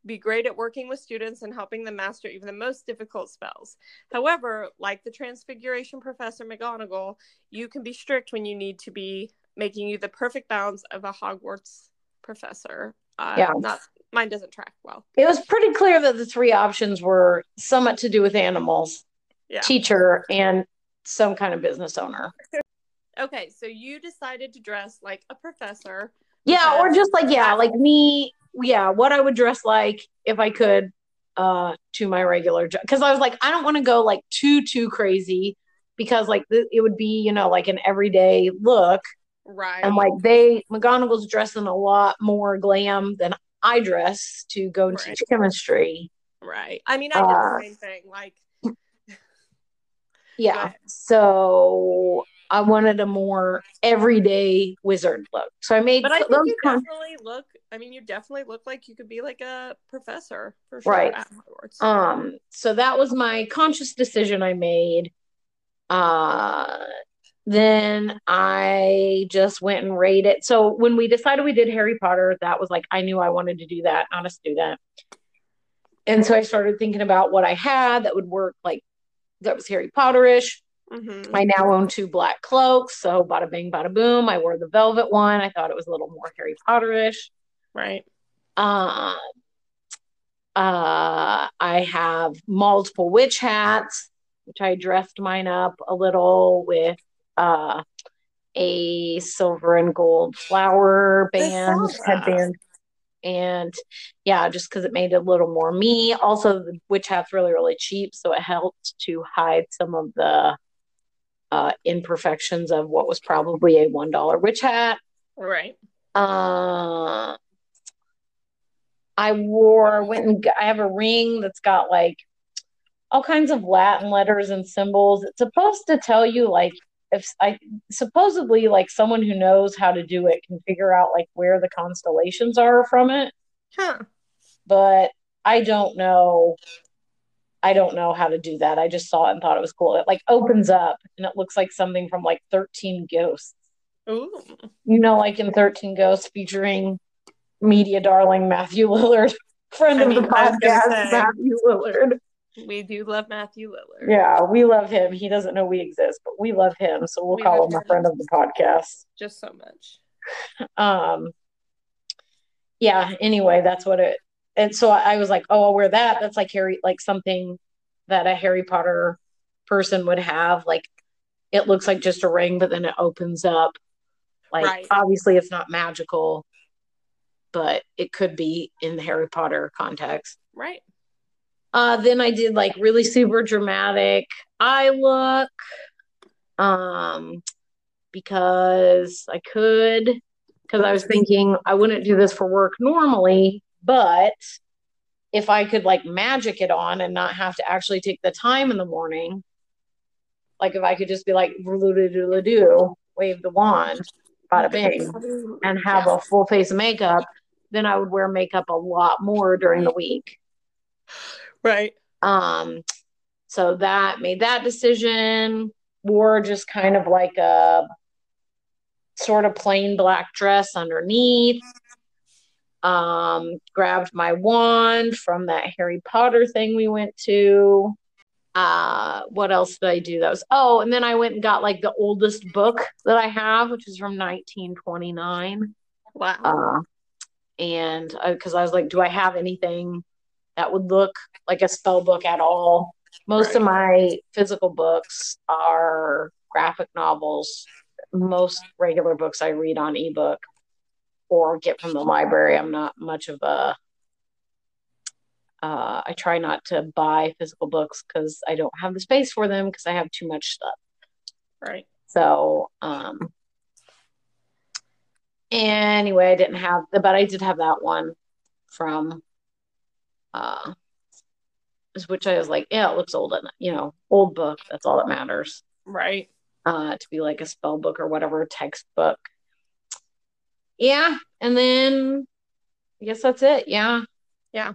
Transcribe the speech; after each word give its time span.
be 0.05 0.17
great 0.17 0.45
at 0.45 0.55
working 0.55 0.87
with 0.87 1.01
students 1.01 1.41
and 1.41 1.53
helping 1.53 1.83
them 1.83 1.97
master 1.97 2.29
even 2.29 2.47
the 2.47 2.53
most 2.53 2.87
difficult 2.87 3.29
spells. 3.29 3.75
However, 4.11 4.69
like 4.79 5.03
the 5.03 5.11
Transfiguration 5.11 5.99
Professor 5.99 6.45
McGonagall, 6.45 7.15
you 7.49 7.67
can 7.67 7.83
be 7.83 7.91
strict 7.91 8.31
when 8.31 8.45
you 8.45 8.55
need 8.55 8.79
to 8.79 8.91
be, 8.91 9.31
making 9.55 9.87
you 9.87 9.97
the 9.97 10.09
perfect 10.09 10.47
balance 10.47 10.83
of 10.91 11.03
a 11.03 11.11
Hogwarts 11.11 11.89
professor. 12.21 12.95
Uh, 13.17 13.35
yeah. 13.37 13.51
Not 13.57 13.79
mine 14.11 14.29
doesn't 14.29 14.51
track 14.51 14.73
well. 14.83 15.05
It 15.15 15.25
was 15.25 15.39
pretty 15.45 15.73
clear 15.73 16.01
that 16.01 16.17
the 16.17 16.25
three 16.25 16.51
options 16.51 17.01
were 17.01 17.43
somewhat 17.57 17.97
to 17.99 18.09
do 18.09 18.21
with 18.21 18.35
animals, 18.35 19.05
yeah. 19.49 19.61
teacher, 19.61 20.25
and 20.29 20.65
some 21.03 21.35
kind 21.35 21.53
of 21.53 21.61
business 21.61 21.97
owner. 21.97 22.31
okay, 23.19 23.49
so 23.55 23.65
you 23.65 23.99
decided 23.99 24.53
to 24.53 24.59
dress 24.59 24.99
like 25.01 25.23
a 25.29 25.35
professor. 25.35 26.11
Yeah, 26.45 26.79
or 26.79 26.91
just 26.91 27.13
like 27.13 27.29
yeah, 27.29 27.53
like 27.53 27.73
me. 27.73 28.33
Yeah, 28.53 28.89
what 28.89 29.11
I 29.11 29.21
would 29.21 29.35
dress 29.35 29.63
like 29.63 30.01
if 30.25 30.39
I 30.39 30.49
could 30.49 30.91
uh 31.37 31.73
to 31.93 32.09
my 32.09 32.21
regular 32.21 32.67
job 32.67 32.81
because 32.81 33.01
I 33.01 33.09
was 33.09 33.21
like 33.21 33.37
I 33.41 33.51
don't 33.51 33.63
want 33.63 33.77
to 33.77 33.83
go 33.83 34.03
like 34.03 34.19
too 34.29 34.65
too 34.65 34.89
crazy 34.89 35.55
because 35.95 36.27
like 36.27 36.43
th- 36.51 36.67
it 36.73 36.81
would 36.81 36.97
be 36.97 37.21
you 37.25 37.31
know 37.31 37.47
like 37.49 37.69
an 37.69 37.79
everyday 37.85 38.51
look 38.61 39.01
right 39.51 39.83
and 39.83 39.95
like 39.95 40.13
they 40.21 40.63
McGonagall's 40.71 41.27
dressing 41.27 41.67
a 41.67 41.75
lot 41.75 42.15
more 42.19 42.57
glam 42.57 43.15
than 43.17 43.33
I 43.61 43.79
dress 43.79 44.45
to 44.49 44.69
go 44.69 44.89
right. 44.89 44.97
teach 44.97 45.21
chemistry 45.29 46.11
right 46.41 46.81
I 46.87 46.97
mean 46.97 47.11
I 47.13 47.19
did 47.19 47.29
uh, 47.29 47.57
the 47.57 47.59
same 47.61 47.75
thing 47.75 48.01
like 48.09 48.33
yeah. 50.41 50.71
So 50.85 52.25
I 52.49 52.61
wanted 52.61 52.99
a 52.99 53.05
more 53.05 53.63
everyday 53.83 54.75
wizard 54.83 55.27
look. 55.31 55.51
So 55.61 55.75
I 55.75 55.81
made. 55.81 56.03
But 56.03 56.11
I 56.11 56.19
think 56.19 56.31
you 56.45 56.55
con- 56.63 56.83
definitely 56.83 57.17
look. 57.21 57.45
I 57.71 57.77
mean, 57.77 57.93
you 57.93 58.01
definitely 58.01 58.45
look 58.45 58.63
like 58.65 58.87
you 58.87 58.95
could 58.95 59.07
be 59.07 59.21
like 59.21 59.41
a 59.41 59.75
professor 59.89 60.55
for 60.69 60.81
sure. 60.81 60.91
Right. 60.91 61.13
Um. 61.79 62.37
So 62.49 62.73
that 62.73 62.97
was 62.97 63.13
my 63.13 63.45
conscious 63.51 63.93
decision 63.93 64.41
I 64.41 64.53
made. 64.53 65.11
Uh. 65.89 66.77
Then 67.51 68.17
I 68.27 69.27
just 69.29 69.61
went 69.61 69.83
and 69.83 69.99
read 69.99 70.25
it. 70.25 70.45
So 70.45 70.73
when 70.73 70.95
we 70.95 71.09
decided 71.09 71.43
we 71.43 71.51
did 71.51 71.67
Harry 71.67 71.97
Potter, 71.99 72.37
that 72.39 72.61
was 72.61 72.69
like 72.69 72.85
I 72.89 73.01
knew 73.01 73.19
I 73.19 73.27
wanted 73.27 73.59
to 73.59 73.65
do 73.65 73.81
that, 73.81 74.07
not 74.09 74.25
a 74.25 74.29
student. 74.29 74.79
And 76.07 76.25
so 76.25 76.33
I 76.33 76.43
started 76.43 76.79
thinking 76.79 77.01
about 77.01 77.33
what 77.33 77.43
I 77.43 77.53
had 77.53 78.05
that 78.05 78.15
would 78.15 78.25
work 78.25 78.55
like 78.63 78.85
that 79.41 79.57
was 79.57 79.67
Harry 79.67 79.91
Potterish. 79.91 80.61
Mm-hmm. 80.89 81.35
I 81.35 81.43
now 81.43 81.73
own 81.73 81.89
two 81.89 82.07
black 82.07 82.41
cloaks, 82.41 83.01
so 83.01 83.21
bada 83.21 83.51
bing, 83.51 83.69
bada 83.69 83.93
boom. 83.93 84.29
I 84.29 84.37
wore 84.37 84.57
the 84.57 84.67
velvet 84.67 85.11
one. 85.11 85.41
I 85.41 85.49
thought 85.49 85.71
it 85.71 85.75
was 85.75 85.87
a 85.87 85.91
little 85.91 86.09
more 86.09 86.31
Harry 86.37 86.55
Potterish. 86.65 87.17
Right. 87.73 88.05
Uh, 88.55 89.15
uh, 90.55 91.49
I 91.59 91.81
have 91.91 92.33
multiple 92.47 93.09
witch 93.09 93.39
hats, 93.39 94.09
which 94.45 94.61
I 94.61 94.75
dressed 94.75 95.19
mine 95.19 95.47
up 95.47 95.75
a 95.85 95.93
little 95.93 96.63
with 96.65 96.97
uh, 97.37 97.83
a 98.55 99.19
silver 99.19 99.75
and 99.77 99.95
gold 99.95 100.35
flower 100.35 101.29
band 101.31 101.79
headband 102.05 102.55
and 103.23 103.73
yeah 104.25 104.49
just 104.49 104.69
because 104.69 104.83
it 104.83 104.91
made 104.91 105.13
it 105.13 105.15
a 105.15 105.19
little 105.19 105.53
more 105.53 105.71
me. 105.71 106.13
Also 106.13 106.59
the 106.59 106.79
witch 106.89 107.07
hat's 107.07 107.31
really 107.33 107.53
really 107.53 107.75
cheap 107.77 108.13
so 108.13 108.33
it 108.33 108.41
helped 108.41 108.97
to 108.99 109.23
hide 109.35 109.65
some 109.71 109.95
of 109.95 110.13
the 110.15 110.57
uh, 111.51 111.71
imperfections 111.83 112.71
of 112.71 112.87
what 112.87 113.09
was 113.09 113.19
probably 113.19 113.77
a 113.77 113.89
one 113.89 114.09
dollar 114.11 114.37
witch 114.37 114.61
hat. 114.61 114.99
Right. 115.37 115.75
Uh 116.13 117.37
i 119.17 119.33
wore 119.33 120.03
went 120.05 120.25
and 120.25 120.47
i 120.59 120.65
have 120.65 120.79
a 120.79 120.89
ring 120.89 121.41
that's 121.41 121.59
got 121.59 121.91
like 121.91 122.17
all 123.11 123.21
kinds 123.21 123.51
of 123.51 123.63
latin 123.63 124.09
letters 124.09 124.49
and 124.49 124.65
symbols. 124.65 125.23
It's 125.23 125.37
supposed 125.37 125.83
to 125.87 125.97
tell 125.97 126.25
you 126.25 126.49
like 126.49 126.71
if 127.11 127.27
I 127.41 127.59
supposedly 127.91 128.67
like 128.67 128.89
someone 128.89 129.21
who 129.21 129.35
knows 129.35 129.75
how 129.75 129.91
to 129.91 130.05
do 130.05 130.27
it 130.27 130.43
can 130.47 130.59
figure 130.67 130.93
out 130.93 131.09
like 131.13 131.27
where 131.33 131.59
the 131.59 131.69
constellations 131.69 132.57
are 132.57 132.85
from 132.85 133.09
it. 133.09 133.33
Huh. 133.77 133.99
But 134.65 135.11
I 135.43 135.61
don't 135.61 135.97
know. 135.97 136.55
I 137.63 137.73
don't 137.73 137.95
know 137.95 138.13
how 138.13 138.29
to 138.29 138.39
do 138.39 138.59
that. 138.59 138.79
I 138.79 138.87
just 138.87 139.09
saw 139.09 139.27
it 139.27 139.33
and 139.33 139.41
thought 139.41 139.57
it 139.57 139.61
was 139.61 139.73
cool. 139.73 139.95
It 139.97 140.05
like 140.07 140.21
opens 140.27 140.69
up 140.69 140.97
and 141.17 141.25
it 141.27 141.33
looks 141.35 141.55
like 141.55 141.71
something 141.71 142.07
from 142.09 142.23
like 142.23 142.41
13 142.51 143.07
Ghosts. 143.11 143.53
Ooh. 144.09 144.31
You 144.85 144.99
know, 144.99 145.17
like 145.17 145.39
in 145.39 145.51
13 145.51 145.95
Ghosts 145.95 146.29
featuring 146.33 146.99
media 147.59 148.01
darling 148.01 148.49
Matthew 148.49 148.87
Lillard, 148.87 149.33
friend 149.71 149.99
I 149.99 150.03
of 150.03 150.09
mean, 150.09 150.23
the 150.23 150.27
podcast, 150.27 151.11
Matthew 151.11 151.55
Lillard. 151.65 152.19
We 152.57 152.83
do 152.83 153.05
love 153.05 153.27
Matthew 153.29 153.71
Lillard. 153.71 154.09
Yeah, 154.09 154.43
we 154.43 154.65
love 154.65 154.89
him. 154.89 155.13
He 155.13 155.29
doesn't 155.29 155.53
know 155.53 155.65
we 155.65 155.79
exist, 155.79 156.19
but 156.25 156.33
we 156.37 156.51
love 156.51 156.73
him, 156.77 157.07
so 157.07 157.23
we'll 157.23 157.37
we 157.37 157.43
call 157.43 157.67
him 157.67 157.75
a 157.75 157.85
friend 157.85 158.05
of 158.05 158.17
the 158.17 158.27
podcast. 158.31 159.05
Just 159.17 159.39
so 159.39 159.53
much. 159.53 160.69
Um 160.77 161.29
yeah, 162.79 163.13
anyway, 163.21 163.61
that's 163.63 163.85
what 163.85 163.99
it 163.99 164.17
and 164.55 164.75
so 164.75 164.89
I 164.89 165.17
was 165.17 165.29
like, 165.29 165.45
oh, 165.49 165.63
I'll 165.63 165.73
wear 165.73 165.89
that. 165.89 166.17
That's 166.19 166.35
like 166.35 166.51
Harry 166.51 166.79
like 166.83 166.99
something 166.99 167.57
that 168.07 168.27
a 168.27 168.35
Harry 168.35 168.63
Potter 168.63 169.17
person 169.67 170.05
would 170.07 170.19
have. 170.19 170.65
Like 170.65 170.87
it 171.51 171.67
looks 171.67 171.87
like 171.87 172.01
just 172.01 172.23
a 172.23 172.29
ring, 172.29 172.59
but 172.59 172.69
then 172.69 172.85
it 172.85 172.95
opens 172.97 173.45
up. 173.45 173.71
Like 174.51 174.65
right. 174.65 174.87
obviously 174.91 175.37
it's 175.37 175.51
not 175.51 175.69
magical, 175.69 176.45
but 177.53 177.83
it 177.97 178.11
could 178.11 178.35
be 178.35 178.71
in 178.81 178.97
the 178.97 179.03
Harry 179.03 179.29
Potter 179.29 179.71
context. 179.77 180.37
Right. 180.53 180.81
Uh, 181.73 181.97
then 181.97 182.19
I 182.19 182.31
did 182.31 182.53
like 182.53 182.75
really 182.77 183.03
super 183.03 183.43
dramatic 183.43 184.27
eye 184.59 184.89
look 184.89 185.49
um, 186.57 187.41
because 188.11 189.25
I 189.29 189.39
could, 189.39 190.09
because 190.63 190.81
I 190.81 190.91
was 190.91 191.05
thinking 191.05 191.55
I 191.65 191.75
wouldn't 191.75 192.03
do 192.03 192.17
this 192.17 192.33
for 192.33 192.47
work 192.47 192.73
normally, 192.79 193.63
but 193.83 194.33
if 195.31 195.49
I 195.49 195.65
could 195.65 195.85
like 195.85 196.05
magic 196.05 196.61
it 196.61 196.71
on 196.71 197.01
and 197.01 197.13
not 197.13 197.33
have 197.35 197.55
to 197.55 197.71
actually 197.71 198.01
take 198.01 198.21
the 198.21 198.31
time 198.31 198.69
in 198.69 198.77
the 198.77 198.85
morning, 198.85 199.43
like 200.59 200.75
if 200.75 200.83
I 200.83 200.95
could 200.95 201.07
just 201.07 201.25
be 201.25 201.33
like 201.33 201.53
do 201.63 202.95
wave 203.17 203.41
the 203.41 203.49
wand, 203.49 204.01
bada 204.51 204.71
bing, 204.71 205.11
and 205.63 205.79
have 205.83 206.07
a 206.07 206.19
full 206.19 206.45
face 206.45 206.71
of 206.71 206.77
makeup, 206.77 207.23
then 207.71 207.85
I 207.85 207.97
would 207.97 208.11
wear 208.11 208.27
makeup 208.27 208.69
a 208.69 208.75
lot 208.75 209.23
more 209.23 209.57
during 209.57 209.83
the 209.83 209.93
week. 209.93 210.37
Right. 211.63 211.93
Um, 212.21 212.81
so 213.47 213.75
that 213.77 214.21
made 214.21 214.41
that 214.41 214.63
decision. 214.63 215.71
Wore 216.03 216.41
just 216.41 216.67
kind 216.67 216.95
of 216.95 217.05
like 217.05 217.37
a 217.37 217.87
sort 219.15 219.45
of 219.45 219.55
plain 219.55 219.97
black 219.97 220.33
dress 220.33 220.75
underneath. 220.75 221.61
Um, 222.83 223.57
grabbed 223.75 224.11
my 224.13 224.33
wand 224.33 225.15
from 225.15 225.45
that 225.45 225.65
Harry 225.77 226.01
Potter 226.03 226.47
thing 226.47 226.75
we 226.75 226.87
went 226.87 227.15
to. 227.25 227.93
Uh, 228.55 229.21
what 229.29 229.51
else 229.51 229.77
did 229.77 229.89
I 229.89 229.99
do? 229.99 230.19
That 230.19 230.31
was 230.31 230.43
oh, 230.49 230.81
and 230.81 230.91
then 230.91 231.03
I 231.03 231.15
went 231.15 231.35
and 231.35 231.43
got 231.43 231.61
like 231.61 231.81
the 231.81 231.93
oldest 231.93 232.51
book 232.51 232.85
that 233.05 233.17
I 233.17 233.27
have, 233.27 233.69
which 233.69 233.87
is 233.87 233.97
from 233.97 234.17
1929. 234.17 235.75
Wow. 236.13 236.37
Uh, 236.43 236.81
and 237.61 238.13
because 238.27 238.55
I 238.55 238.61
was 238.61 238.73
like, 238.73 238.89
do 238.89 238.99
I 238.99 239.07
have 239.07 239.35
anything 239.35 240.03
that 240.57 240.71
would 240.71 240.89
look 240.89 241.13
like 241.47 241.61
a 241.61 241.67
spell 241.67 242.03
book 242.03 242.25
at 242.25 242.39
all. 242.39 242.93
Most 243.27 243.47
right. 243.47 243.55
of 243.57 243.61
my 243.63 244.17
physical 244.33 244.69
books 244.69 245.37
are 245.47 246.31
graphic 246.49 246.89
novels. 246.95 247.65
Most 248.13 248.61
regular 248.77 249.15
books 249.15 249.41
I 249.41 249.49
read 249.49 249.77
on 249.77 249.95
ebook 249.95 250.39
or 251.29 251.59
get 251.59 251.79
from 251.79 251.93
the 251.93 252.03
library. 252.03 252.57
I'm 252.57 252.71
not 252.71 252.93
much 252.97 253.29
of 253.29 253.39
a 253.41 253.75
uh, 255.63 256.01
I 256.05 256.13
try 256.17 256.39
not 256.39 256.65
to 256.65 256.89
buy 256.95 257.35
physical 257.37 257.67
books 257.67 258.03
because 258.03 258.39
I 258.47 258.55
don't 258.55 258.73
have 258.81 258.93
the 258.93 258.99
space 258.99 259.31
for 259.31 259.47
them 259.47 259.67
because 259.67 259.85
I 259.85 259.93
have 259.93 260.09
too 260.09 260.27
much 260.27 260.47
stuff. 260.47 260.73
Right. 261.63 261.85
So, 262.07 262.71
um, 262.81 263.31
anyway, 265.51 266.31
I 266.31 266.35
didn't 266.35 266.55
have, 266.55 266.83
but 266.91 267.05
I 267.05 267.25
did 267.25 267.41
have 267.41 267.57
that 267.57 267.81
one 267.81 268.13
from 268.71 269.21
uh, 270.33 270.73
which 272.07 272.27
I 272.27 272.37
was 272.37 272.49
like, 272.49 272.67
yeah, 272.71 272.91
it 272.91 272.97
looks 272.97 273.15
old, 273.15 273.33
and 273.33 273.49
you 273.59 273.71
know, 273.71 273.93
old 274.09 274.35
book. 274.35 274.59
That's 274.69 274.85
all 274.85 274.97
that 274.97 275.07
matters, 275.07 275.63
right? 275.85 276.29
Uh, 276.65 276.95
to 276.95 277.07
be 277.09 277.21
like 277.21 277.41
a 277.41 277.45
spell 277.45 277.77
book 277.77 277.99
or 277.99 278.07
whatever 278.07 278.45
textbook. 278.45 279.19
Yeah, 280.77 281.17
and 281.39 281.55
then 281.55 282.27
I 283.01 283.05
guess 283.05 283.21
that's 283.21 283.43
it. 283.43 283.67
Yeah, 283.67 284.01
yeah. 284.53 284.73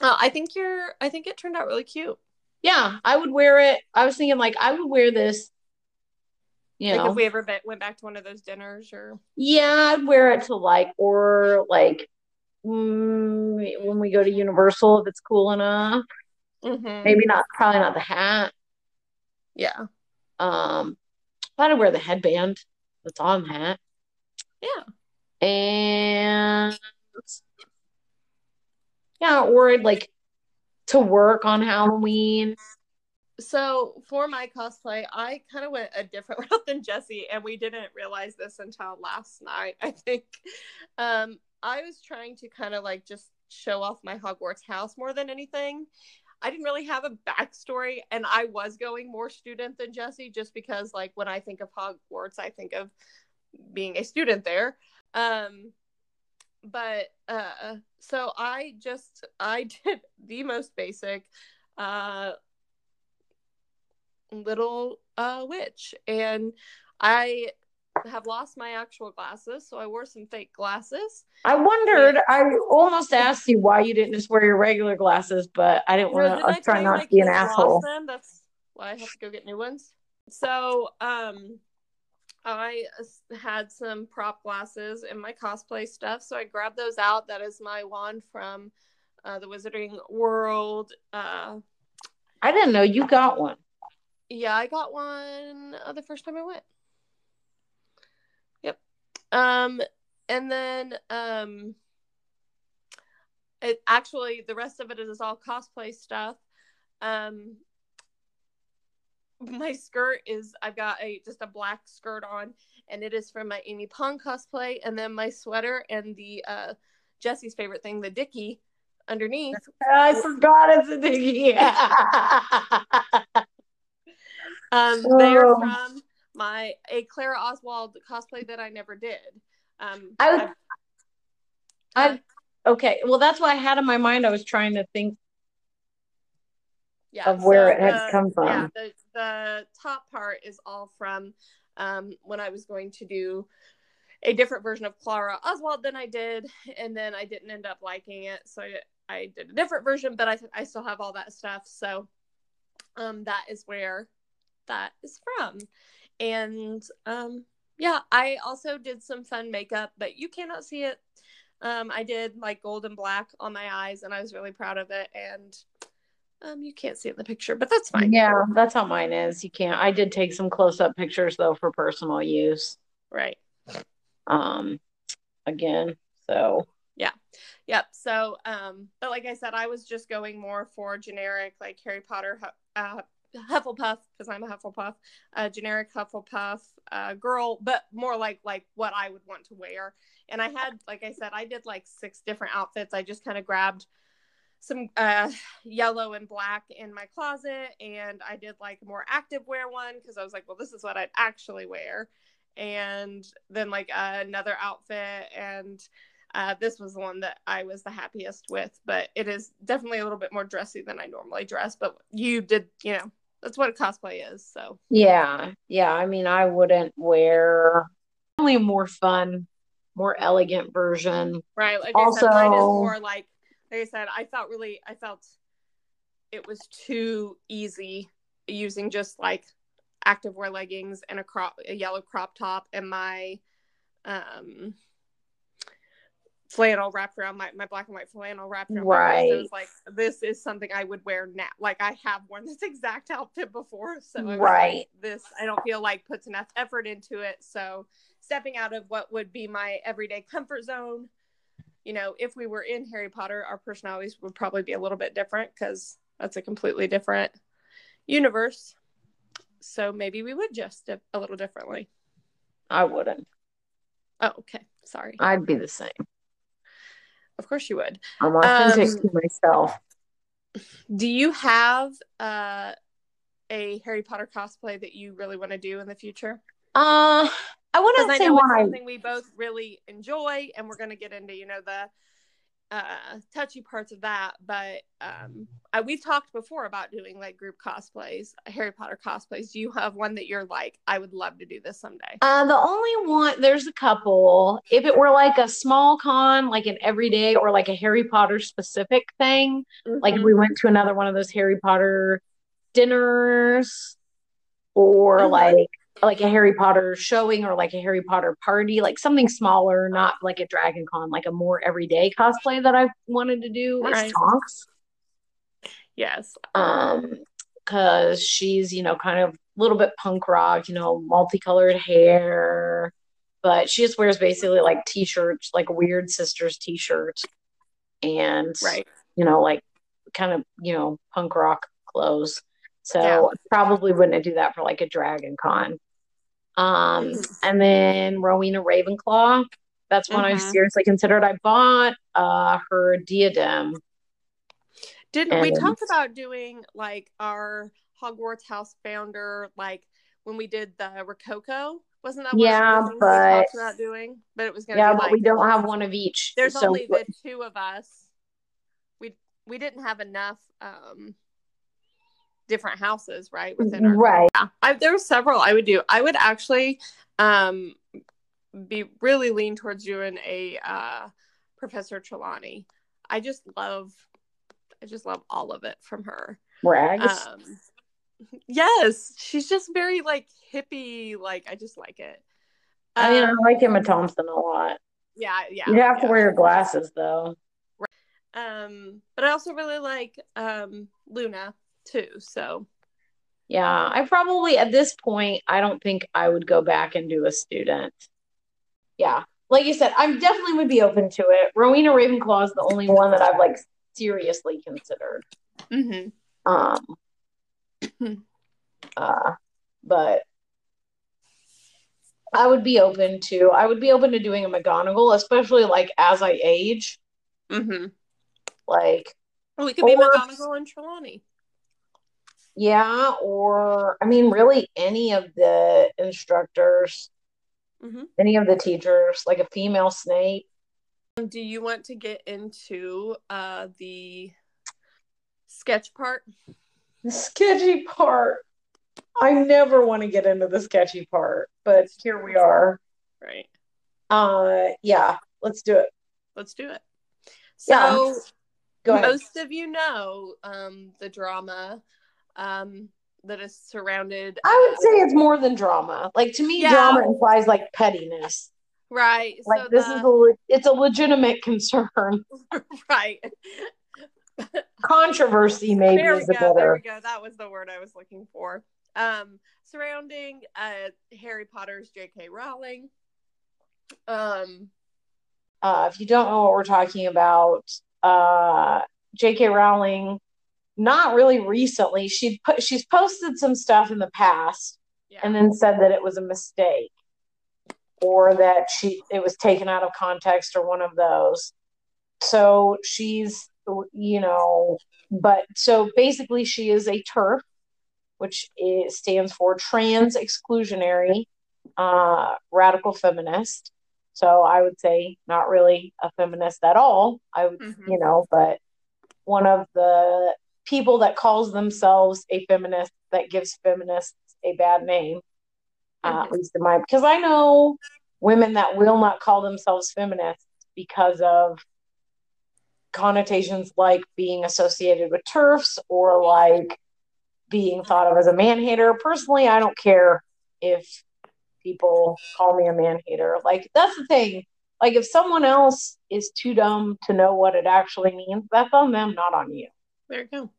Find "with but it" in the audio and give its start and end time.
208.50-209.28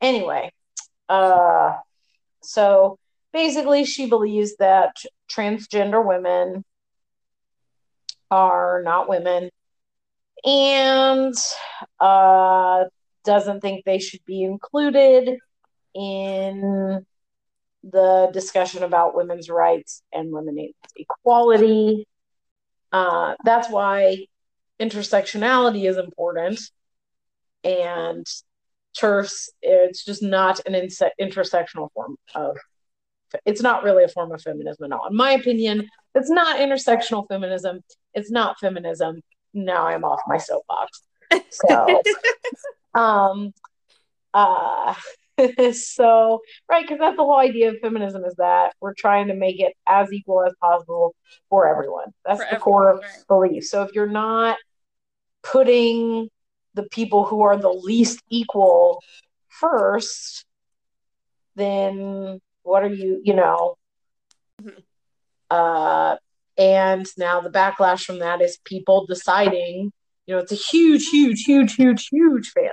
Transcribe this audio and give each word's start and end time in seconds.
Anyway, 0.00 0.50
uh, 1.08 1.76
so 2.42 2.98
basically, 3.32 3.84
she 3.84 4.08
believes 4.08 4.56
that 4.56 4.96
transgender 5.30 6.04
women 6.04 6.64
are 8.32 8.82
not 8.82 9.08
women 9.08 9.50
and 10.44 11.34
uh, 12.00 12.82
doesn't 13.24 13.60
think 13.60 13.84
they 13.84 14.00
should 14.00 14.24
be 14.24 14.42
included 14.42 15.38
in 15.94 17.06
the 17.84 18.30
discussion 18.32 18.82
about 18.82 19.14
women's 19.14 19.48
rights 19.48 20.02
and 20.12 20.32
women's 20.32 20.74
equality. 20.96 22.08
Uh, 22.90 23.36
that's 23.44 23.70
why 23.70 24.26
intersectionality 24.80 25.88
is 25.88 25.96
important 25.96 26.60
and 27.62 28.26
TERFs 28.98 29.48
it's 29.62 30.04
just 30.04 30.22
not 30.22 30.60
an 30.66 30.74
inse- 30.74 31.10
intersectional 31.20 31.88
form 31.94 32.16
of 32.34 32.56
it's 33.46 33.62
not 33.62 33.84
really 33.84 34.02
a 34.02 34.08
form 34.08 34.32
of 34.32 34.42
feminism 34.42 34.84
at 34.84 34.92
all. 34.92 35.06
In 35.08 35.16
my 35.16 35.32
opinion 35.32 35.88
it's 36.14 36.30
not 36.30 36.58
intersectional 36.58 37.26
feminism. 37.28 37.80
It's 38.14 38.30
not 38.30 38.58
feminism. 38.58 39.20
Now 39.54 39.86
i'm 39.86 40.04
off 40.04 40.20
my 40.26 40.38
soapbox. 40.38 41.02
So 41.50 42.02
um 42.94 43.52
uh 44.34 44.94
so 45.72 46.40
right 46.68 46.84
because 46.84 46.98
that's 46.98 47.16
the 47.16 47.22
whole 47.22 47.38
idea 47.38 47.70
of 47.70 47.78
feminism 47.80 48.24
is 48.24 48.34
that 48.36 48.74
we're 48.80 48.94
trying 48.94 49.28
to 49.28 49.34
make 49.34 49.60
it 49.60 49.74
as 49.88 50.12
equal 50.12 50.42
as 50.44 50.52
possible 50.60 51.14
for 51.48 51.68
everyone. 51.68 52.06
That's 52.24 52.40
for 52.40 52.44
the 52.44 52.56
everyone, 52.56 52.62
core 52.62 53.00
right. 53.00 53.24
belief. 53.28 53.64
So 53.64 53.82
if 53.82 53.94
you're 53.94 54.06
not 54.06 54.58
putting 55.42 56.28
the 56.74 56.84
people 56.84 57.24
who 57.24 57.42
are 57.42 57.56
the 57.56 57.68
least 57.68 58.22
equal 58.30 59.02
first, 59.48 60.44
then 61.56 62.40
what 62.62 62.82
are 62.82 62.94
you, 62.94 63.20
you 63.24 63.34
know, 63.34 63.76
Mm-hmm. 64.62 64.80
Uh, 65.50 66.16
and 66.58 67.06
now 67.16 67.40
the 67.40 67.50
backlash 67.50 68.04
from 68.04 68.18
that 68.18 68.40
is 68.40 68.58
people 68.64 69.06
deciding, 69.06 69.92
you 70.26 70.34
know, 70.34 70.38
it's 70.38 70.52
a 70.52 70.56
huge, 70.56 71.08
huge, 71.08 71.42
huge, 71.44 71.74
huge, 71.74 72.08
huge 72.08 72.52
fandom. 72.52 72.70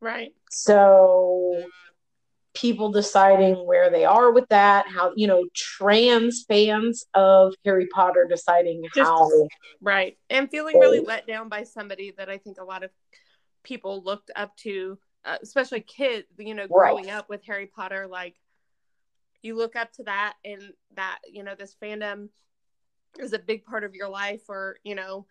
Right. 0.00 0.32
So 0.50 1.64
people 2.54 2.90
deciding 2.90 3.54
where 3.66 3.90
they 3.90 4.04
are 4.04 4.32
with 4.32 4.48
that, 4.48 4.86
how, 4.88 5.12
you 5.14 5.26
know, 5.26 5.46
trans 5.54 6.44
fans 6.48 7.04
of 7.14 7.54
Harry 7.64 7.86
Potter 7.86 8.26
deciding 8.28 8.82
Just, 8.94 9.08
how. 9.08 9.30
Right. 9.80 10.18
And 10.28 10.50
feeling 10.50 10.78
really 10.78 11.00
let 11.00 11.26
down 11.26 11.48
by 11.48 11.62
somebody 11.62 12.12
that 12.18 12.28
I 12.28 12.38
think 12.38 12.58
a 12.58 12.64
lot 12.64 12.82
of 12.82 12.90
people 13.62 14.02
looked 14.02 14.30
up 14.34 14.56
to, 14.58 14.98
uh, 15.24 15.38
especially 15.42 15.80
kids, 15.80 16.26
you 16.38 16.54
know, 16.54 16.66
growing 16.66 17.06
right. 17.06 17.14
up 17.14 17.28
with 17.28 17.44
Harry 17.46 17.66
Potter. 17.66 18.08
Like, 18.08 18.34
you 19.42 19.56
look 19.56 19.76
up 19.76 19.92
to 19.92 20.02
that 20.04 20.34
and 20.44 20.62
that, 20.96 21.20
you 21.30 21.44
know, 21.44 21.54
this 21.56 21.76
fandom 21.82 22.30
is 23.18 23.32
a 23.32 23.38
big 23.38 23.64
part 23.64 23.84
of 23.84 23.94
your 23.94 24.08
life, 24.08 24.42
or, 24.48 24.76
you 24.82 24.94
know, 24.94 25.26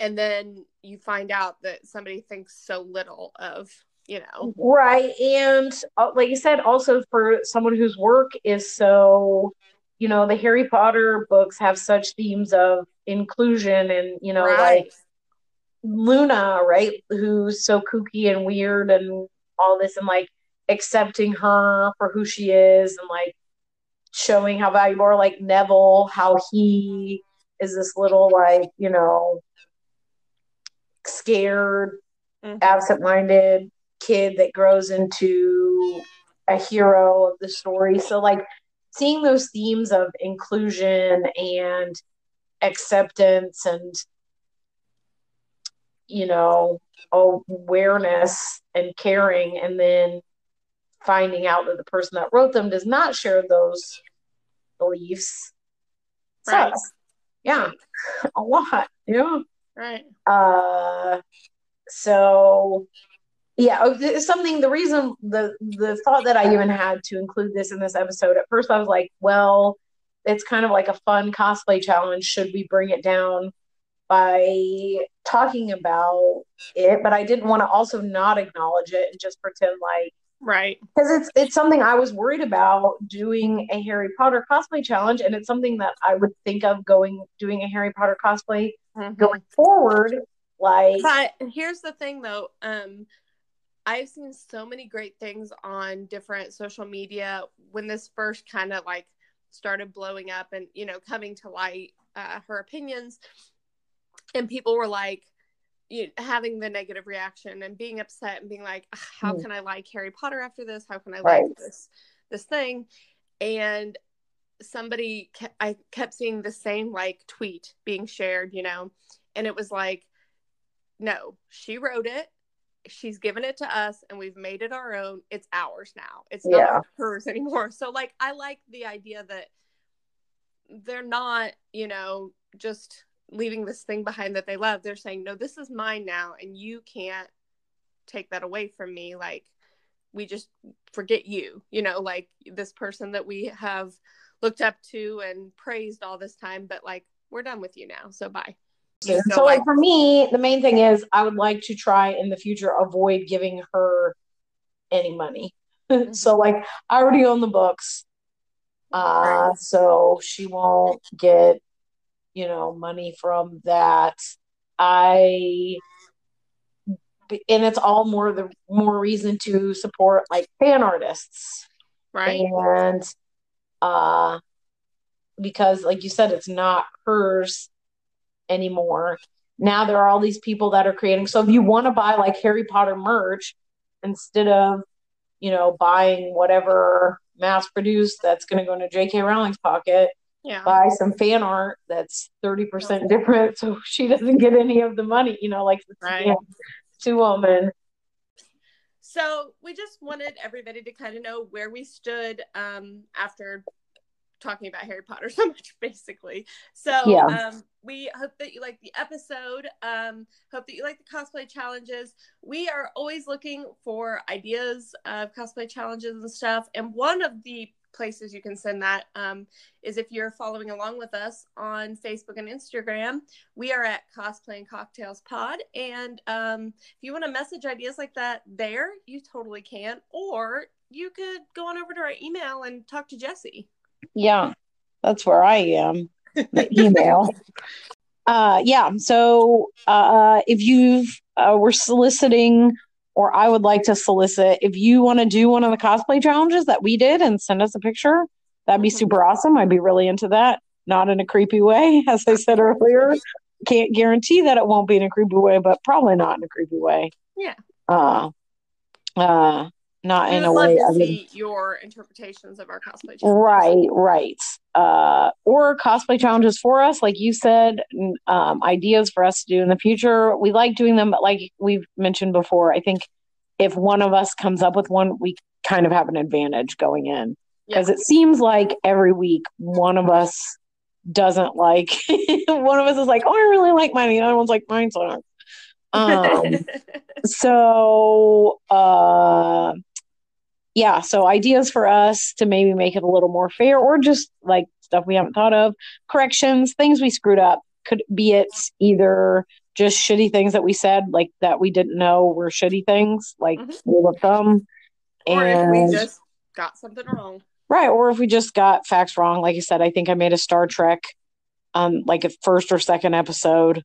and 0.00 0.18
then 0.18 0.64
you 0.82 0.98
find 0.98 1.30
out 1.30 1.62
that 1.62 1.86
somebody 1.86 2.20
thinks 2.20 2.60
so 2.66 2.82
little 2.82 3.32
of 3.36 3.70
you 4.06 4.20
know 4.20 4.52
right 4.56 5.12
and 5.20 5.72
uh, 5.96 6.10
like 6.14 6.28
you 6.28 6.36
said 6.36 6.60
also 6.60 7.02
for 7.10 7.40
someone 7.42 7.76
whose 7.76 7.96
work 7.96 8.32
is 8.44 8.70
so 8.70 9.52
you 9.98 10.08
know 10.08 10.26
the 10.26 10.36
harry 10.36 10.68
potter 10.68 11.26
books 11.30 11.58
have 11.58 11.78
such 11.78 12.14
themes 12.14 12.52
of 12.52 12.86
inclusion 13.06 13.90
and 13.90 14.18
you 14.20 14.32
know 14.32 14.44
right. 14.44 14.58
like 14.58 14.92
luna 15.82 16.60
right 16.66 17.02
who's 17.08 17.64
so 17.64 17.80
kooky 17.80 18.30
and 18.30 18.44
weird 18.44 18.90
and 18.90 19.28
all 19.58 19.78
this 19.78 19.96
and 19.96 20.06
like 20.06 20.28
accepting 20.68 21.32
her 21.32 21.92
for 21.98 22.10
who 22.12 22.24
she 22.24 22.50
is 22.50 22.96
and 22.98 23.08
like 23.08 23.34
showing 24.12 24.58
how 24.58 24.70
valuable 24.70 25.04
or 25.04 25.16
like 25.16 25.40
neville 25.40 26.08
how 26.12 26.38
he 26.50 27.22
is 27.60 27.74
this 27.74 27.94
little 27.96 28.30
like 28.30 28.70
you 28.78 28.88
know 28.88 29.40
scared 31.06 31.98
mm-hmm. 32.44 32.58
absent-minded 32.62 33.70
kid 34.06 34.36
that 34.38 34.52
grows 34.52 34.90
into 34.90 36.02
a 36.48 36.56
hero 36.56 37.26
of 37.26 37.34
the 37.40 37.48
story. 37.48 37.98
So, 37.98 38.20
like, 38.20 38.44
seeing 38.90 39.22
those 39.22 39.50
themes 39.50 39.92
of 39.92 40.08
inclusion 40.20 41.24
and 41.36 41.94
acceptance 42.62 43.66
and, 43.66 43.94
you 46.06 46.26
know, 46.26 46.80
awareness 47.12 48.60
and 48.74 48.96
caring, 48.96 49.58
and 49.62 49.78
then 49.78 50.20
finding 51.04 51.46
out 51.46 51.66
that 51.66 51.76
the 51.76 51.84
person 51.84 52.16
that 52.16 52.28
wrote 52.32 52.52
them 52.52 52.70
does 52.70 52.86
not 52.86 53.14
share 53.14 53.42
those 53.48 54.00
beliefs. 54.78 55.52
Right. 56.46 56.72
Sucks. 56.72 56.92
Yeah, 57.42 57.70
a 58.36 58.40
lot. 58.40 58.88
Yeah. 59.06 59.40
Right. 59.76 60.04
Uh, 60.26 61.20
so 61.88 62.86
yeah 63.56 63.78
oh, 63.82 64.18
something 64.18 64.60
the 64.60 64.70
reason 64.70 65.14
the 65.22 65.54
the 65.60 65.96
thought 66.04 66.24
that 66.24 66.36
i 66.36 66.52
even 66.52 66.68
had 66.68 67.02
to 67.02 67.18
include 67.18 67.52
this 67.54 67.72
in 67.72 67.78
this 67.78 67.94
episode 67.94 68.36
at 68.36 68.48
first 68.48 68.70
i 68.70 68.78
was 68.78 68.88
like 68.88 69.12
well 69.20 69.76
it's 70.24 70.44
kind 70.44 70.64
of 70.64 70.70
like 70.70 70.88
a 70.88 70.98
fun 71.04 71.30
cosplay 71.32 71.82
challenge 71.82 72.24
should 72.24 72.50
we 72.52 72.66
bring 72.68 72.90
it 72.90 73.02
down 73.02 73.50
by 74.08 74.96
talking 75.24 75.72
about 75.72 76.42
it 76.74 77.00
but 77.02 77.12
i 77.12 77.22
didn't 77.22 77.48
want 77.48 77.60
to 77.60 77.66
also 77.66 78.00
not 78.00 78.38
acknowledge 78.38 78.92
it 78.92 79.08
and 79.10 79.20
just 79.20 79.40
pretend 79.40 79.76
like 79.80 80.12
right 80.40 80.78
because 80.94 81.10
it's 81.10 81.30
it's 81.34 81.54
something 81.54 81.80
i 81.80 81.94
was 81.94 82.12
worried 82.12 82.40
about 82.42 82.96
doing 83.06 83.66
a 83.70 83.80
harry 83.82 84.08
potter 84.18 84.44
cosplay 84.50 84.84
challenge 84.84 85.20
and 85.20 85.34
it's 85.34 85.46
something 85.46 85.78
that 85.78 85.94
i 86.02 86.14
would 86.14 86.32
think 86.44 86.64
of 86.64 86.84
going 86.84 87.24
doing 87.38 87.62
a 87.62 87.68
harry 87.68 87.92
potter 87.92 88.16
cosplay 88.22 88.72
mm-hmm. 88.96 89.14
going 89.14 89.40
forward 89.54 90.20
like 90.60 91.00
but 91.02 91.32
here's 91.52 91.80
the 91.80 91.92
thing 91.92 92.20
though 92.20 92.48
um 92.60 93.06
I've 93.86 94.08
seen 94.08 94.32
so 94.32 94.64
many 94.64 94.86
great 94.86 95.18
things 95.18 95.52
on 95.62 96.06
different 96.06 96.54
social 96.54 96.86
media 96.86 97.42
when 97.70 97.86
this 97.86 98.10
first 98.14 98.50
kind 98.50 98.72
of 98.72 98.84
like 98.86 99.06
started 99.50 99.92
blowing 99.92 100.30
up 100.30 100.48
and 100.52 100.66
you 100.74 100.86
know 100.86 100.98
coming 101.06 101.34
to 101.36 101.50
light 101.50 101.92
uh, 102.16 102.40
her 102.48 102.58
opinions. 102.58 103.18
And 104.34 104.48
people 104.48 104.76
were 104.76 104.88
like 104.88 105.22
you 105.90 106.08
having 106.16 106.60
the 106.60 106.70
negative 106.70 107.06
reaction 107.06 107.62
and 107.62 107.76
being 107.76 108.00
upset 108.00 108.40
and 108.40 108.48
being 108.48 108.62
like 108.62 108.86
how 108.92 109.34
mm. 109.34 109.42
can 109.42 109.52
i 109.52 109.60
like 109.60 109.86
harry 109.92 110.10
potter 110.10 110.40
after 110.40 110.64
this? 110.64 110.86
How 110.88 110.98
can 110.98 111.14
i 111.14 111.20
right. 111.20 111.44
like 111.44 111.56
this 111.58 111.88
this 112.30 112.44
thing? 112.44 112.86
And 113.40 113.98
somebody 114.62 115.30
kept, 115.34 115.54
i 115.60 115.76
kept 115.90 116.14
seeing 116.14 116.40
the 116.40 116.52
same 116.52 116.92
like 116.92 117.20
tweet 117.26 117.74
being 117.84 118.06
shared 118.06 118.54
you 118.54 118.62
know? 118.62 118.90
And 119.36 119.46
it 119.46 119.54
was 119.54 119.70
like 119.70 120.04
no 120.98 121.36
she 121.48 121.78
wrote 121.78 122.06
it 122.06 122.26
she's 122.88 123.18
given 123.18 123.44
it 123.44 123.58
to 123.58 123.76
us 123.76 124.02
and 124.08 124.18
we've 124.18 124.36
made 124.36 124.62
it 124.62 124.72
our 124.72 124.94
own. 124.94 125.20
It's 125.30 125.48
ours 125.52 125.92
now. 125.96 126.24
It's 126.30 126.46
not 126.46 126.58
yeah. 126.58 126.80
hers 126.96 127.26
anymore. 127.28 127.70
So 127.70 127.90
like 127.90 128.14
I 128.20 128.32
like 128.32 128.60
the 128.70 128.86
idea 128.86 129.24
that 129.28 129.46
they're 130.84 131.02
not, 131.02 131.52
you 131.72 131.88
know, 131.88 132.32
just 132.56 133.04
leaving 133.30 133.64
this 133.64 133.82
thing 133.82 134.04
behind 134.04 134.36
that 134.36 134.46
they 134.46 134.56
love. 134.56 134.82
They're 134.82 134.96
saying, 134.96 135.24
"No, 135.24 135.34
this 135.34 135.58
is 135.58 135.70
mine 135.70 136.04
now 136.04 136.34
and 136.40 136.56
you 136.56 136.82
can't 136.82 137.28
take 138.06 138.30
that 138.30 138.42
away 138.42 138.68
from 138.68 138.92
me." 138.92 139.16
Like 139.16 139.44
we 140.12 140.26
just 140.26 140.48
forget 140.92 141.26
you, 141.26 141.62
you 141.70 141.82
know, 141.82 142.00
like 142.00 142.28
this 142.46 142.72
person 142.72 143.12
that 143.12 143.26
we 143.26 143.46
have 143.58 143.92
looked 144.42 144.60
up 144.60 144.80
to 144.90 145.22
and 145.24 145.54
praised 145.56 146.02
all 146.02 146.18
this 146.18 146.36
time, 146.36 146.66
but 146.66 146.84
like 146.84 147.04
we're 147.30 147.42
done 147.42 147.60
with 147.60 147.76
you 147.76 147.86
now. 147.86 148.10
So 148.10 148.28
bye. 148.28 148.56
So, 149.04 149.20
so 149.30 149.44
like 149.44 149.62
for 149.64 149.74
me, 149.74 150.28
the 150.30 150.38
main 150.38 150.62
thing 150.62 150.78
is 150.78 151.04
I 151.12 151.22
would 151.22 151.34
like 151.34 151.60
to 151.64 151.74
try 151.74 152.08
in 152.12 152.30
the 152.30 152.36
future 152.36 152.70
avoid 152.70 153.26
giving 153.28 153.62
her 153.72 154.14
any 154.90 155.16
money. 155.16 155.54
Mm-hmm. 155.90 156.14
so 156.14 156.38
like 156.38 156.64
I 156.88 157.02
already 157.02 157.26
own 157.26 157.42
the 157.42 157.46
books. 157.46 158.06
Uh 158.90 159.50
so 159.54 160.18
she 160.22 160.46
won't 160.46 161.02
get, 161.14 161.58
you 162.32 162.48
know, 162.48 162.74
money 162.74 163.14
from 163.20 163.60
that. 163.64 164.16
I 164.78 165.76
and 167.50 167.64
it's 167.64 167.76
all 167.76 168.06
more 168.06 168.32
the 168.32 168.48
more 168.66 168.98
reason 168.98 169.36
to 169.42 169.74
support 169.74 170.24
like 170.30 170.48
fan 170.58 170.82
artists. 170.82 171.66
Right. 172.14 172.40
And 172.40 173.02
uh 173.82 174.38
because 175.38 175.82
like 175.82 176.02
you 176.02 176.08
said, 176.08 176.32
it's 176.32 176.48
not 176.48 176.86
hers 177.04 177.68
anymore. 178.48 179.18
Now 179.58 179.84
there 179.84 179.98
are 179.98 180.08
all 180.08 180.20
these 180.20 180.38
people 180.38 180.70
that 180.70 180.86
are 180.86 180.92
creating. 180.92 181.26
So 181.26 181.40
if 181.42 181.48
you 181.48 181.62
want 181.62 181.86
to 181.86 181.92
buy 181.92 182.16
like 182.16 182.40
Harry 182.40 182.64
Potter 182.64 182.96
merch 182.96 183.54
instead 184.02 184.48
of, 184.48 184.80
you 185.40 185.50
know, 185.50 185.76
buying 185.78 186.34
whatever 186.34 187.18
mass 187.36 187.68
produced 187.68 188.20
that's 188.22 188.44
going 188.44 188.58
to 188.58 188.66
go 188.66 188.74
into 188.74 188.88
J.K. 188.88 189.22
Rowling's 189.22 189.58
pocket, 189.58 190.10
yeah. 190.42 190.62
buy 190.64 190.88
some 190.88 191.12
fan 191.12 191.42
art 191.42 191.78
that's 191.88 192.30
30% 192.44 193.08
different 193.08 193.58
so 193.58 193.78
she 193.84 194.06
doesn't 194.08 194.38
get 194.38 194.54
any 194.54 194.80
of 194.80 194.96
the 194.96 195.02
money, 195.02 195.38
you 195.40 195.48
know, 195.48 195.64
like 195.64 195.80
right. 196.02 196.34
two 197.00 197.18
women. 197.18 197.70
So 199.00 199.52
we 199.62 199.74
just 199.74 199.98
wanted 200.00 200.36
everybody 200.42 200.82
to 200.82 200.92
kind 200.92 201.16
of 201.16 201.22
know 201.22 201.46
where 201.50 201.70
we 201.70 201.84
stood 201.84 202.42
um, 202.54 203.04
after 203.16 203.64
talking 204.44 204.68
about 204.68 204.82
Harry 204.82 205.02
Potter 205.02 205.28
so 205.30 205.46
much, 205.46 205.74
basically. 205.80 206.46
So 206.72 207.02
yeah. 207.06 207.48
um, 207.48 207.64
we 207.82 208.10
hope 208.14 208.32
that 208.38 208.52
you 208.52 208.60
like 208.60 208.78
the 208.80 208.92
episode. 208.98 209.66
Um, 209.82 210.26
hope 210.52 210.66
that 210.66 210.74
you 210.74 210.82
like 210.82 210.98
the 210.98 211.16
cosplay 211.16 211.48
challenges. 211.48 212.14
We 212.42 212.68
are 212.68 212.90
always 212.94 213.26
looking 213.26 213.64
for 213.82 214.20
ideas 214.30 214.94
of 215.04 215.34
cosplay 215.34 215.68
challenges 215.68 216.16
and 216.16 216.30
stuff. 216.30 216.68
And 216.74 216.94
one 216.94 217.22
of 217.22 217.42
the 217.42 217.70
places 217.94 218.34
you 218.34 218.42
can 218.42 218.56
send 218.56 218.82
that 218.82 219.04
um, 219.14 219.46
is 219.82 219.96
if 219.96 220.06
you're 220.10 220.32
following 220.32 220.70
along 220.70 220.98
with 220.98 221.14
us 221.14 221.46
on 221.56 221.96
Facebook 221.96 222.36
and 222.36 222.48
Instagram. 222.48 223.20
We 223.54 223.72
are 223.72 223.84
at 223.84 224.02
Cosplay 224.16 224.58
and 224.58 224.68
Cocktails 224.68 225.22
Pod. 225.22 225.60
And 225.74 226.20
um, 226.26 226.74
if 226.76 226.96
you 227.02 227.12
want 227.12 227.24
to 227.24 227.30
message 227.30 227.64
ideas 227.64 227.96
like 227.96 228.14
that 228.14 228.42
there, 228.46 228.88
you 229.06 229.20
totally 229.20 229.62
can. 229.62 230.00
Or 230.10 230.64
you 230.90 231.10
could 231.10 231.42
go 231.54 231.68
on 231.68 231.78
over 231.78 231.94
to 231.94 232.00
our 232.00 232.12
email 232.20 232.64
and 232.64 232.86
talk 232.86 233.08
to 233.08 233.16
Jesse. 233.16 233.68
Yeah, 234.14 234.52
that's 235.02 235.24
where 235.24 235.42
I 235.42 235.56
am. 235.56 236.08
The 236.34 236.68
email. 236.72 237.28
uh, 238.26 238.62
yeah. 238.64 238.90
So 238.96 239.68
uh, 239.86 240.42
if 240.46 240.60
you 240.60 241.06
uh, 241.36 241.56
were 241.58 241.72
soliciting, 241.72 242.72
or 243.14 243.34
I 243.34 243.48
would 243.48 243.62
like 243.62 243.84
to 243.84 243.94
solicit, 243.94 244.58
if 244.62 244.76
you 244.76 245.02
want 245.02 245.20
to 245.20 245.26
do 245.26 245.48
one 245.48 245.64
of 245.64 245.70
the 245.70 245.76
cosplay 245.76 246.22
challenges 246.22 246.66
that 246.66 246.82
we 246.82 246.96
did 246.96 247.20
and 247.20 247.40
send 247.40 247.62
us 247.62 247.74
a 247.74 247.78
picture, 247.80 248.24
that'd 248.66 248.82
be 248.82 248.88
mm-hmm. 248.88 248.96
super 248.96 249.22
awesome. 249.22 249.56
I'd 249.56 249.68
be 249.68 249.80
really 249.80 250.08
into 250.08 250.28
that. 250.28 250.60
Not 250.86 251.08
in 251.08 251.20
a 251.20 251.26
creepy 251.26 251.60
way, 251.60 252.04
as 252.08 252.24
I 252.26 252.34
said 252.34 252.58
earlier. 252.58 253.14
Can't 253.66 253.94
guarantee 253.94 254.42
that 254.42 254.58
it 254.58 254.66
won't 254.66 254.88
be 254.88 254.96
in 254.96 255.02
a 255.02 255.08
creepy 255.08 255.36
way, 255.36 255.58
but 255.58 255.82
probably 255.84 256.16
not 256.16 256.36
in 256.36 256.44
a 256.44 256.48
creepy 256.48 256.78
way. 256.78 257.10
Yeah. 257.36 257.54
Uh, 257.88 258.30
uh, 259.16 259.70
not 260.04 260.30
We 260.30 260.36
in 260.36 260.44
a 260.44 260.52
way. 260.52 260.76
to 260.76 260.84
I 260.84 260.90
mean, 260.92 261.26
your 261.32 261.74
interpretations 261.76 262.60
of 262.60 262.68
our 262.70 262.78
cosplay. 262.78 263.18
challenges. 263.18 263.22
Right, 263.22 263.88
right. 263.90 264.42
Uh, 264.74 265.30
or 265.44 265.76
cosplay 265.76 266.20
challenges 266.20 266.58
for 266.58 266.82
us, 266.82 267.02
like 267.02 267.18
you 267.18 267.32
said, 267.32 267.76
um, 268.26 268.62
ideas 268.62 269.10
for 269.10 269.24
us 269.24 269.42
to 269.44 269.54
do 269.56 269.62
in 269.62 269.68
the 269.68 269.76
future. 269.76 270.36
We 270.36 270.52
like 270.52 270.76
doing 270.76 270.96
them, 270.96 271.10
but 271.10 271.22
like 271.22 271.52
we've 271.58 271.84
mentioned 271.96 272.32
before, 272.34 272.72
I 272.74 272.80
think 272.80 273.08
if 273.58 273.74
one 273.76 274.02
of 274.02 274.12
us 274.12 274.34
comes 274.34 274.62
up 274.62 274.76
with 274.76 274.90
one, 274.90 275.16
we 275.18 275.36
kind 275.66 275.86
of 275.86 275.92
have 275.92 276.08
an 276.08 276.16
advantage 276.16 276.76
going 276.76 277.06
in 277.06 277.36
because 277.66 277.88
it 277.88 277.98
seems 277.98 278.40
like 278.40 278.76
every 278.84 279.12
week 279.12 279.44
one 279.56 279.96
of 279.96 280.10
us 280.10 280.58
doesn't 281.10 281.56
like 281.56 281.90
one 282.48 282.78
of 282.78 282.86
us 282.86 282.98
is 282.98 283.06
like, 283.06 283.22
oh, 283.24 283.32
I 283.34 283.48
really 283.50 283.72
like 283.72 283.94
mine. 283.94 284.10
The 284.10 284.20
other 284.20 284.36
one's 284.36 284.50
like, 284.50 284.64
mine 284.68 284.90
sucks. 284.90 285.22
Um, 285.94 286.56
so 287.24 288.58
uh 288.68 289.74
yeah 290.74 291.00
so 291.00 291.26
ideas 291.26 291.70
for 291.70 291.86
us 291.86 292.32
to 292.38 292.46
maybe 292.46 292.74
make 292.74 292.96
it 292.96 293.02
a 293.02 293.06
little 293.10 293.28
more 293.28 293.48
fair 293.50 293.78
or 293.78 293.98
just 293.98 294.30
like 294.42 294.66
stuff 294.80 295.04
we 295.06 295.14
haven't 295.14 295.32
thought 295.32 295.52
of. 295.54 295.74
Corrections 296.08 296.74
things 296.74 297.00
we 297.00 297.10
screwed 297.10 297.38
up. 297.38 297.60
Could 297.86 298.02
be 298.14 298.32
it 298.32 298.48
either 298.80 299.46
just 299.74 299.98
shitty 299.98 300.30
things 300.30 300.52
that 300.52 300.62
we 300.62 300.72
said 300.72 301.04
like 301.10 301.30
that 301.40 301.58
we 301.60 301.70
didn't 301.70 301.96
know 301.98 302.26
were 302.26 302.50
shitty 302.50 302.84
things 302.86 303.34
like 303.38 303.58
Mhm. 303.58 303.80
rule 303.86 304.08
of 304.08 304.16
thumb. 304.20 304.66
Or 305.26 305.44
if 305.46 305.68
we 305.70 305.78
and 305.78 305.92
just 305.92 306.20
got 306.54 306.76
something 306.78 307.04
wrong. 307.06 307.42
right 307.68 307.88
or 307.88 308.10
if 308.10 308.18
we 308.18 308.26
just 308.26 308.52
got 308.54 308.86
facts 308.86 309.16
wrong. 309.16 309.40
Like 309.40 309.56
i 309.56 309.60
said 309.60 309.80
i 309.80 309.90
think 309.90 310.08
i 310.08 310.14
made 310.14 310.32
a 310.32 310.38
star 310.38 310.66
trek 310.66 311.02
um 311.74 312.02
like 312.06 312.24
a 312.24 312.30
first 312.42 312.70
or 312.72 312.78
second 312.78 313.14
episode. 313.14 313.78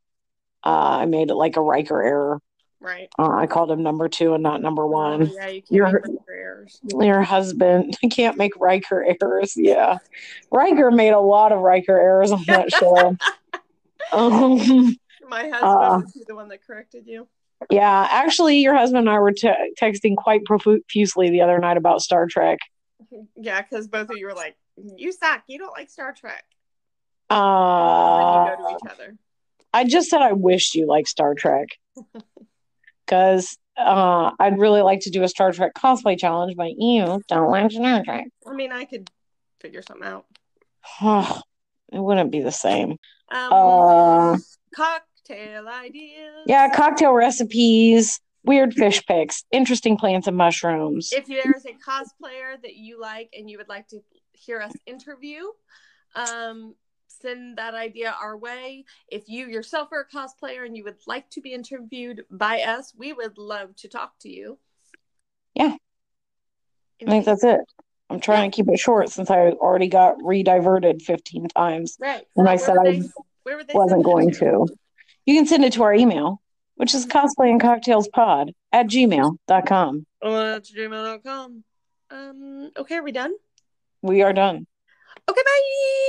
Uh 0.65 0.99
i 1.01 1.05
made 1.05 1.29
it 1.29 1.35
like 1.35 1.55
a 1.57 1.61
riker 1.61 2.01
error 2.03 2.39
Right. 2.81 3.09
uh, 3.19 3.29
i 3.29 3.45
called 3.45 3.69
him 3.71 3.83
number 3.83 4.07
two 4.07 4.33
and 4.33 4.41
not 4.41 4.61
number 4.61 4.87
one 4.87 5.23
Oh, 5.29 5.33
yeah, 5.35 5.47
you 5.47 5.61
can't 5.61 5.93
make 5.93 6.03
those 6.05 6.17
errors. 6.31 6.79
your 7.01 7.21
husband 7.21 7.97
can't 8.11 8.37
make 8.37 8.53
Riker 8.57 9.03
errors. 9.21 9.53
Yeah. 9.57 9.97
Riker 10.51 10.89
made 10.89 11.09
a 11.11 11.19
lot 11.19 11.51
of 11.51 11.59
Riker 11.59 11.97
errors 11.99 12.31
on 12.31 12.43
that 12.47 12.71
show. 12.71 13.17
um, 14.13 14.95
My 15.27 15.41
husband 15.49 15.63
Uh, 15.63 15.99
was 16.03 16.13
he 16.13 16.23
the 16.27 16.35
one 16.35 16.47
that 16.49 16.65
corrected 16.65 17.05
you. 17.05 17.27
yeah, 17.69 18.07
actually, 18.09 18.59
your 18.59 18.75
husband 18.75 18.99
and 18.99 19.09
I 19.09 19.19
were 19.19 19.33
te- 19.33 19.73
texting 19.79 20.15
quite 20.15 20.45
profusely 20.45 21.29
the 21.29 21.41
other 21.41 21.59
night 21.59 21.75
about 21.77 22.01
Star 22.01 22.25
Trek. 22.27 22.59
Yeah, 23.35 23.61
because 23.61 23.87
both 23.89 24.09
of 24.09 24.17
you 24.17 24.25
were 24.27 24.33
like, 24.33 24.55
"You 24.95 25.11
suck. 25.11 25.43
You 25.47 25.59
don't 25.59 25.71
like 25.77 25.89
Star 25.89 26.13
Trek." 26.13 26.43
Uh, 27.29 27.35
and 27.35 28.49
you 28.51 28.55
go 28.65 28.69
to 28.69 28.75
each 28.75 28.91
other. 28.93 29.15
I 29.73 29.83
just 29.83 30.09
said 30.09 30.21
I 30.21 30.31
wish 30.33 30.73
you 30.73 30.87
liked 30.87 31.09
Star 31.09 31.35
Trek 31.35 31.67
because 33.09 33.57
uh, 33.77 34.31
I'd 34.39 34.59
really 34.59 34.81
like 34.81 35.01
to 35.01 35.09
do 35.09 35.23
a 35.23 35.27
Star 35.27 35.51
Trek 35.51 35.73
cosplay 35.73 36.17
challenge, 36.17 36.55
but 36.55 36.71
you 36.77 37.21
don't 37.27 37.49
like 37.49 37.71
Star 37.71 38.03
Trek. 38.03 38.25
I 38.47 38.53
mean, 38.53 38.71
I 38.71 38.85
could 38.85 39.09
figure 39.59 39.81
something 39.81 40.07
out. 40.07 40.25
it 41.91 41.99
wouldn't 41.99 42.31
be 42.31 42.41
the 42.41 42.51
same. 42.51 42.97
Um, 43.31 43.53
Uh, 43.53 44.37
cocktail 44.75 45.67
ideas. 45.67 46.43
Yeah, 46.45 46.69
cocktail 46.75 47.13
recipes, 47.13 48.19
weird 48.43 48.73
fish 48.73 49.03
pics, 49.05 49.43
interesting 49.51 49.97
plants 49.97 50.27
and 50.27 50.37
mushrooms. 50.37 51.11
If 51.11 51.25
there's 51.25 51.65
a 51.65 51.73
cosplayer 51.73 52.61
that 52.61 52.75
you 52.75 52.99
like 52.99 53.33
and 53.37 53.49
you 53.49 53.57
would 53.57 53.69
like 53.69 53.87
to 53.89 53.99
hear 54.33 54.61
us 54.61 54.73
interview, 54.85 55.43
um, 56.15 56.75
send 57.21 57.57
that 57.57 57.73
idea 57.73 58.15
our 58.21 58.37
way. 58.37 58.85
If 59.07 59.27
you 59.27 59.47
yourself 59.47 59.89
are 59.91 60.07
a 60.11 60.15
cosplayer 60.15 60.65
and 60.65 60.75
you 60.75 60.83
would 60.83 60.97
like 61.07 61.29
to 61.31 61.41
be 61.41 61.53
interviewed 61.53 62.25
by 62.29 62.61
us, 62.61 62.93
we 62.97 63.13
would 63.13 63.37
love 63.37 63.75
to 63.77 63.87
talk 63.87 64.13
to 64.19 64.29
you. 64.29 64.57
Yeah. 65.53 65.75
I 67.01 67.09
think 67.09 67.25
that's 67.25 67.43
it. 67.43 67.61
I'm 68.09 68.19
trying 68.19 68.49
to 68.49 68.55
keep 68.55 68.67
it 68.67 68.79
short 68.79 69.09
since 69.09 69.29
I 69.29 69.51
already 69.51 69.87
got 69.87 70.17
rediverted 70.17 71.01
15 71.01 71.47
times 71.49 71.95
right. 71.99 72.25
when 72.33 72.47
I 72.47 72.51
Where 72.51 72.57
said 72.57 72.77
would 72.77 72.87
I 72.87 73.01
they 73.67 73.73
wasn't 73.73 74.03
going 74.03 74.31
to. 74.31 74.67
You 75.25 75.35
can 75.35 75.45
send 75.45 75.63
it 75.63 75.73
to 75.73 75.83
our 75.83 75.93
email, 75.93 76.41
which 76.75 76.95
is 76.95 77.05
cosplay 77.05 77.51
and 77.51 77.61
cocktails 77.61 78.07
pod 78.07 78.53
at 78.71 78.87
gmail.com. 78.87 80.05
Uh, 80.23 80.55
at 80.55 80.65
gmail.com. 80.65 81.63
Um, 82.11 82.71
okay, 82.77 82.95
are 82.95 83.03
we 83.03 83.11
done? 83.11 83.33
We 84.01 84.23
are 84.23 84.33
done. 84.33 84.65
Okay, 85.29 85.41
bye. 85.45 85.99